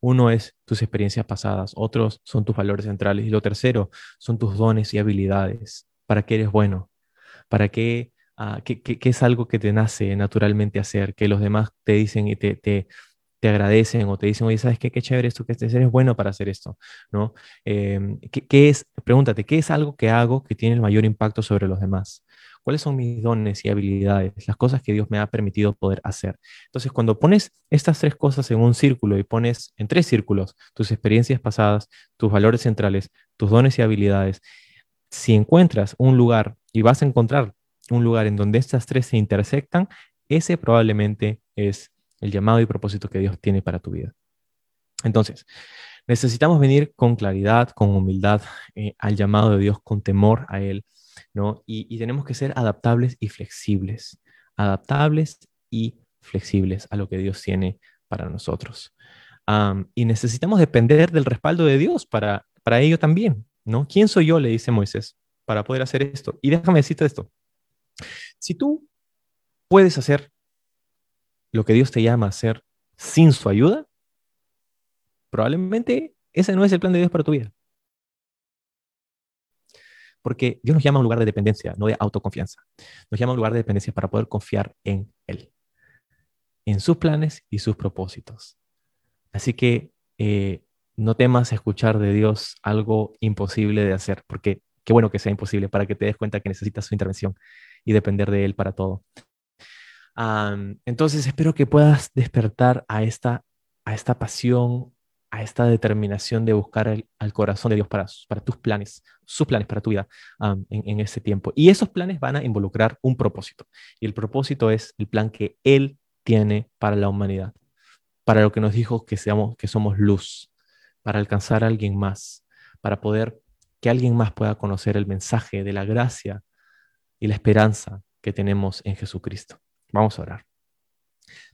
Uno 0.00 0.28
es 0.30 0.56
tus 0.64 0.82
experiencias 0.82 1.24
pasadas, 1.24 1.72
otros 1.76 2.20
son 2.24 2.44
tus 2.44 2.56
valores 2.56 2.84
centrales 2.86 3.24
y 3.24 3.30
lo 3.30 3.40
tercero 3.42 3.90
son 4.18 4.38
tus 4.38 4.58
dones 4.58 4.92
y 4.92 4.98
habilidades. 4.98 5.88
¿Para 6.04 6.26
qué 6.26 6.34
eres 6.34 6.50
bueno? 6.50 6.90
¿Para 7.48 7.68
qué, 7.68 8.12
ah, 8.36 8.60
qué, 8.64 8.98
es 9.00 9.22
algo 9.22 9.46
que 9.46 9.60
te 9.60 9.72
nace 9.72 10.16
naturalmente 10.16 10.80
hacer? 10.80 11.14
Que 11.14 11.28
los 11.28 11.40
demás 11.40 11.70
te 11.84 11.92
dicen 11.92 12.26
y 12.26 12.34
te, 12.34 12.56
te, 12.56 12.88
te 13.44 13.50
agradecen 13.50 14.08
o 14.08 14.16
te 14.16 14.26
dicen, 14.26 14.46
oye, 14.46 14.56
¿sabes 14.56 14.78
qué? 14.78 14.90
Qué 14.90 15.02
chévere 15.02 15.28
esto, 15.28 15.44
que 15.44 15.52
este 15.52 15.66
eres 15.66 15.90
bueno 15.90 16.16
para 16.16 16.30
hacer 16.30 16.48
esto, 16.48 16.78
¿no? 17.12 17.34
Em, 17.66 18.18
¿qué, 18.32 18.46
¿qué, 18.46 18.70
es, 18.70 18.86
pregúntate, 19.04 19.44
¿qué 19.44 19.58
es 19.58 19.70
algo 19.70 19.96
que 19.96 20.08
hago 20.08 20.42
que 20.42 20.54
tiene 20.54 20.76
el 20.76 20.80
mayor 20.80 21.04
impacto 21.04 21.42
sobre 21.42 21.68
los 21.68 21.78
demás? 21.78 22.24
¿Cuáles 22.62 22.80
son 22.80 22.96
mis 22.96 23.22
dones 23.22 23.62
y 23.66 23.68
habilidades? 23.68 24.32
Las 24.46 24.56
cosas 24.56 24.80
que 24.80 24.94
Dios 24.94 25.10
me 25.10 25.18
ha 25.18 25.26
permitido 25.26 25.74
poder 25.74 26.00
hacer. 26.04 26.38
Entonces, 26.68 26.90
cuando 26.90 27.18
pones 27.18 27.52
estas 27.68 27.98
tres 28.00 28.16
cosas 28.16 28.50
en 28.50 28.60
un 28.60 28.72
círculo 28.72 29.18
y 29.18 29.24
pones 29.24 29.74
en 29.76 29.88
tres 29.88 30.06
círculos 30.06 30.56
tus 30.72 30.90
experiencias 30.90 31.38
pasadas, 31.38 31.90
tus 32.16 32.32
valores 32.32 32.62
centrales, 32.62 33.10
tus 33.36 33.50
dones 33.50 33.78
y 33.78 33.82
habilidades, 33.82 34.40
si 35.10 35.34
encuentras 35.34 35.96
un 35.98 36.16
lugar 36.16 36.56
y 36.72 36.80
vas 36.80 37.02
a 37.02 37.04
encontrar 37.04 37.52
un 37.90 38.04
lugar 38.04 38.26
en 38.26 38.36
donde 38.36 38.58
estas 38.58 38.86
tres 38.86 39.04
se 39.04 39.18
intersectan, 39.18 39.90
ese 40.30 40.56
probablemente 40.56 41.42
es 41.56 41.90
el 42.24 42.32
llamado 42.32 42.58
y 42.58 42.66
propósito 42.66 43.10
que 43.10 43.18
Dios 43.18 43.38
tiene 43.38 43.60
para 43.60 43.78
tu 43.78 43.90
vida. 43.90 44.14
Entonces, 45.04 45.44
necesitamos 46.06 46.58
venir 46.58 46.94
con 46.96 47.16
claridad, 47.16 47.68
con 47.70 47.90
humildad 47.90 48.40
eh, 48.74 48.94
al 48.98 49.14
llamado 49.14 49.50
de 49.50 49.58
Dios, 49.58 49.76
con 49.84 50.00
temor 50.02 50.46
a 50.48 50.60
Él, 50.60 50.84
y, 51.66 51.98
tenemos 51.98 52.24
que 52.24 52.34
ser 52.34 52.52
adaptables 52.56 53.16
y 53.20 53.28
flexibles, 53.28 54.18
adaptables 54.56 55.38
y 55.70 55.98
flexibles 56.22 56.88
a 56.90 56.96
lo 56.96 57.08
que 57.08 57.18
Dios 57.18 57.42
tiene 57.42 57.78
para 58.08 58.28
nosotros. 58.30 58.94
y 59.94 60.04
necesitamos 60.06 60.58
depender 60.58 61.12
del 61.12 61.26
respaldo 61.26 61.66
de 61.66 61.76
Dios 61.76 62.06
para, 62.06 62.46
para 62.62 62.80
ello 62.80 62.98
también, 62.98 63.44
¿no? 63.64 63.86
¿Quién 63.86 64.08
soy 64.08 64.26
yo? 64.26 64.40
Le 64.40 64.48
dice 64.48 64.70
Moisés, 64.70 65.18
para 65.44 65.62
poder 65.62 65.82
hacer 65.82 66.02
esto. 66.02 66.38
Y 66.40 66.48
déjame 66.48 66.78
decirte 66.78 67.04
esto. 67.04 67.30
Si 68.38 68.54
tú 68.54 68.88
puedes 69.68 69.98
hacer 69.98 70.32
lo 71.54 71.64
que 71.64 71.72
Dios 71.72 71.92
te 71.92 72.02
llama 72.02 72.26
a 72.26 72.30
hacer 72.30 72.64
sin 72.96 73.32
su 73.32 73.48
ayuda, 73.48 73.86
probablemente 75.30 76.14
ese 76.32 76.56
no 76.56 76.64
es 76.64 76.72
el 76.72 76.80
plan 76.80 76.92
de 76.92 76.98
Dios 76.98 77.12
para 77.12 77.22
tu 77.22 77.30
vida. 77.30 77.52
Porque 80.20 80.58
Dios 80.64 80.74
nos 80.74 80.82
llama 80.82 80.98
a 80.98 81.00
un 81.00 81.04
lugar 81.04 81.20
de 81.20 81.26
dependencia, 81.26 81.74
no 81.78 81.86
de 81.86 81.96
autoconfianza. 82.00 82.60
Nos 83.08 83.20
llama 83.20 83.30
a 83.30 83.34
un 83.34 83.36
lugar 83.36 83.52
de 83.52 83.58
dependencia 83.58 83.92
para 83.92 84.10
poder 84.10 84.26
confiar 84.26 84.74
en 84.82 85.12
Él, 85.28 85.52
en 86.64 86.80
sus 86.80 86.96
planes 86.96 87.44
y 87.48 87.60
sus 87.60 87.76
propósitos. 87.76 88.58
Así 89.32 89.54
que 89.54 89.92
eh, 90.18 90.64
no 90.96 91.14
temas 91.14 91.52
escuchar 91.52 92.00
de 92.00 92.12
Dios 92.12 92.56
algo 92.62 93.14
imposible 93.20 93.84
de 93.84 93.92
hacer, 93.92 94.24
porque 94.26 94.60
qué 94.82 94.92
bueno 94.92 95.08
que 95.08 95.20
sea 95.20 95.30
imposible 95.30 95.68
para 95.68 95.86
que 95.86 95.94
te 95.94 96.06
des 96.06 96.16
cuenta 96.16 96.40
que 96.40 96.48
necesitas 96.48 96.86
su 96.86 96.96
intervención 96.96 97.36
y 97.84 97.92
depender 97.92 98.28
de 98.32 98.44
Él 98.44 98.56
para 98.56 98.72
todo. 98.72 99.04
Entonces 100.16 101.26
espero 101.26 101.54
que 101.54 101.66
puedas 101.66 102.10
despertar 102.14 102.84
a 102.88 103.02
esta, 103.02 103.42
a 103.84 103.94
esta 103.94 104.18
pasión, 104.18 104.92
a 105.30 105.42
esta 105.42 105.66
determinación 105.66 106.44
de 106.44 106.52
buscar 106.52 107.04
al 107.18 107.32
corazón 107.32 107.70
de 107.70 107.76
Dios 107.76 107.88
para, 107.88 108.06
para 108.28 108.40
tus 108.40 108.56
planes, 108.56 109.02
sus 109.24 109.46
planes 109.46 109.66
para 109.66 109.80
tu 109.80 109.90
vida 109.90 110.06
en, 110.40 110.66
en 110.70 111.00
ese 111.00 111.20
tiempo. 111.20 111.52
Y 111.56 111.70
esos 111.70 111.88
planes 111.88 112.20
van 112.20 112.36
a 112.36 112.44
involucrar 112.44 112.98
un 113.02 113.16
propósito. 113.16 113.66
Y 113.98 114.06
el 114.06 114.14
propósito 114.14 114.70
es 114.70 114.94
el 114.96 115.08
plan 115.08 115.30
que 115.30 115.56
Él 115.64 115.98
tiene 116.22 116.70
para 116.78 116.94
la 116.94 117.08
humanidad, 117.08 117.52
para 118.24 118.42
lo 118.42 118.52
que 118.52 118.60
nos 118.60 118.72
dijo 118.72 119.04
que, 119.04 119.16
seamos, 119.16 119.56
que 119.56 119.66
somos 119.66 119.98
luz, 119.98 120.52
para 121.02 121.18
alcanzar 121.18 121.64
a 121.64 121.66
alguien 121.66 121.96
más, 121.96 122.44
para 122.80 123.00
poder 123.00 123.40
que 123.80 123.90
alguien 123.90 124.16
más 124.16 124.32
pueda 124.32 124.54
conocer 124.54 124.96
el 124.96 125.06
mensaje 125.06 125.64
de 125.64 125.72
la 125.72 125.84
gracia 125.84 126.42
y 127.20 127.26
la 127.26 127.34
esperanza 127.34 128.02
que 128.22 128.32
tenemos 128.32 128.80
en 128.84 128.96
Jesucristo. 128.96 129.63
Vamos 129.94 130.18
a 130.18 130.22
orar. 130.22 130.46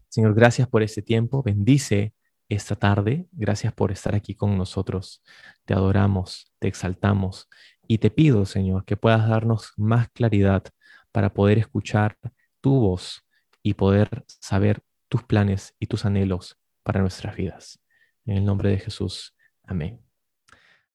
Señor, 0.09 0.35
gracias 0.35 0.67
por 0.67 0.83
este 0.83 1.03
tiempo. 1.03 1.43
Bendice 1.43 2.15
esta 2.49 2.75
tarde. 2.75 3.29
Gracias 3.33 3.75
por 3.75 3.93
estar 3.93 4.15
aquí 4.15 4.35
con 4.35 4.57
nosotros. 4.57 5.23
Te 5.67 5.75
adoramos, 5.75 6.51
te 6.59 6.67
exaltamos 6.67 7.51
y 7.87 7.99
te 7.99 8.11
pido, 8.11 8.47
Señor, 8.47 8.87
que 8.87 8.97
puedas 8.97 9.29
darnos 9.29 9.73
más 9.77 10.09
claridad 10.09 10.65
para 11.13 11.35
poder 11.35 11.59
escuchar 11.59 12.17
tu 12.63 12.81
voz 12.81 13.27
y 13.63 13.75
poder 13.75 14.25
saber 14.27 14.83
tus 15.11 15.23
planes 15.23 15.75
y 15.79 15.87
tus 15.87 16.07
anhelos 16.07 16.59
para 16.83 17.03
nuestras 17.03 17.37
vidas. 17.37 17.79
En 18.25 18.39
el 18.39 18.45
nombre 18.47 18.71
de 18.71 18.79
Jesús. 18.79 19.37
Amén. 19.65 20.10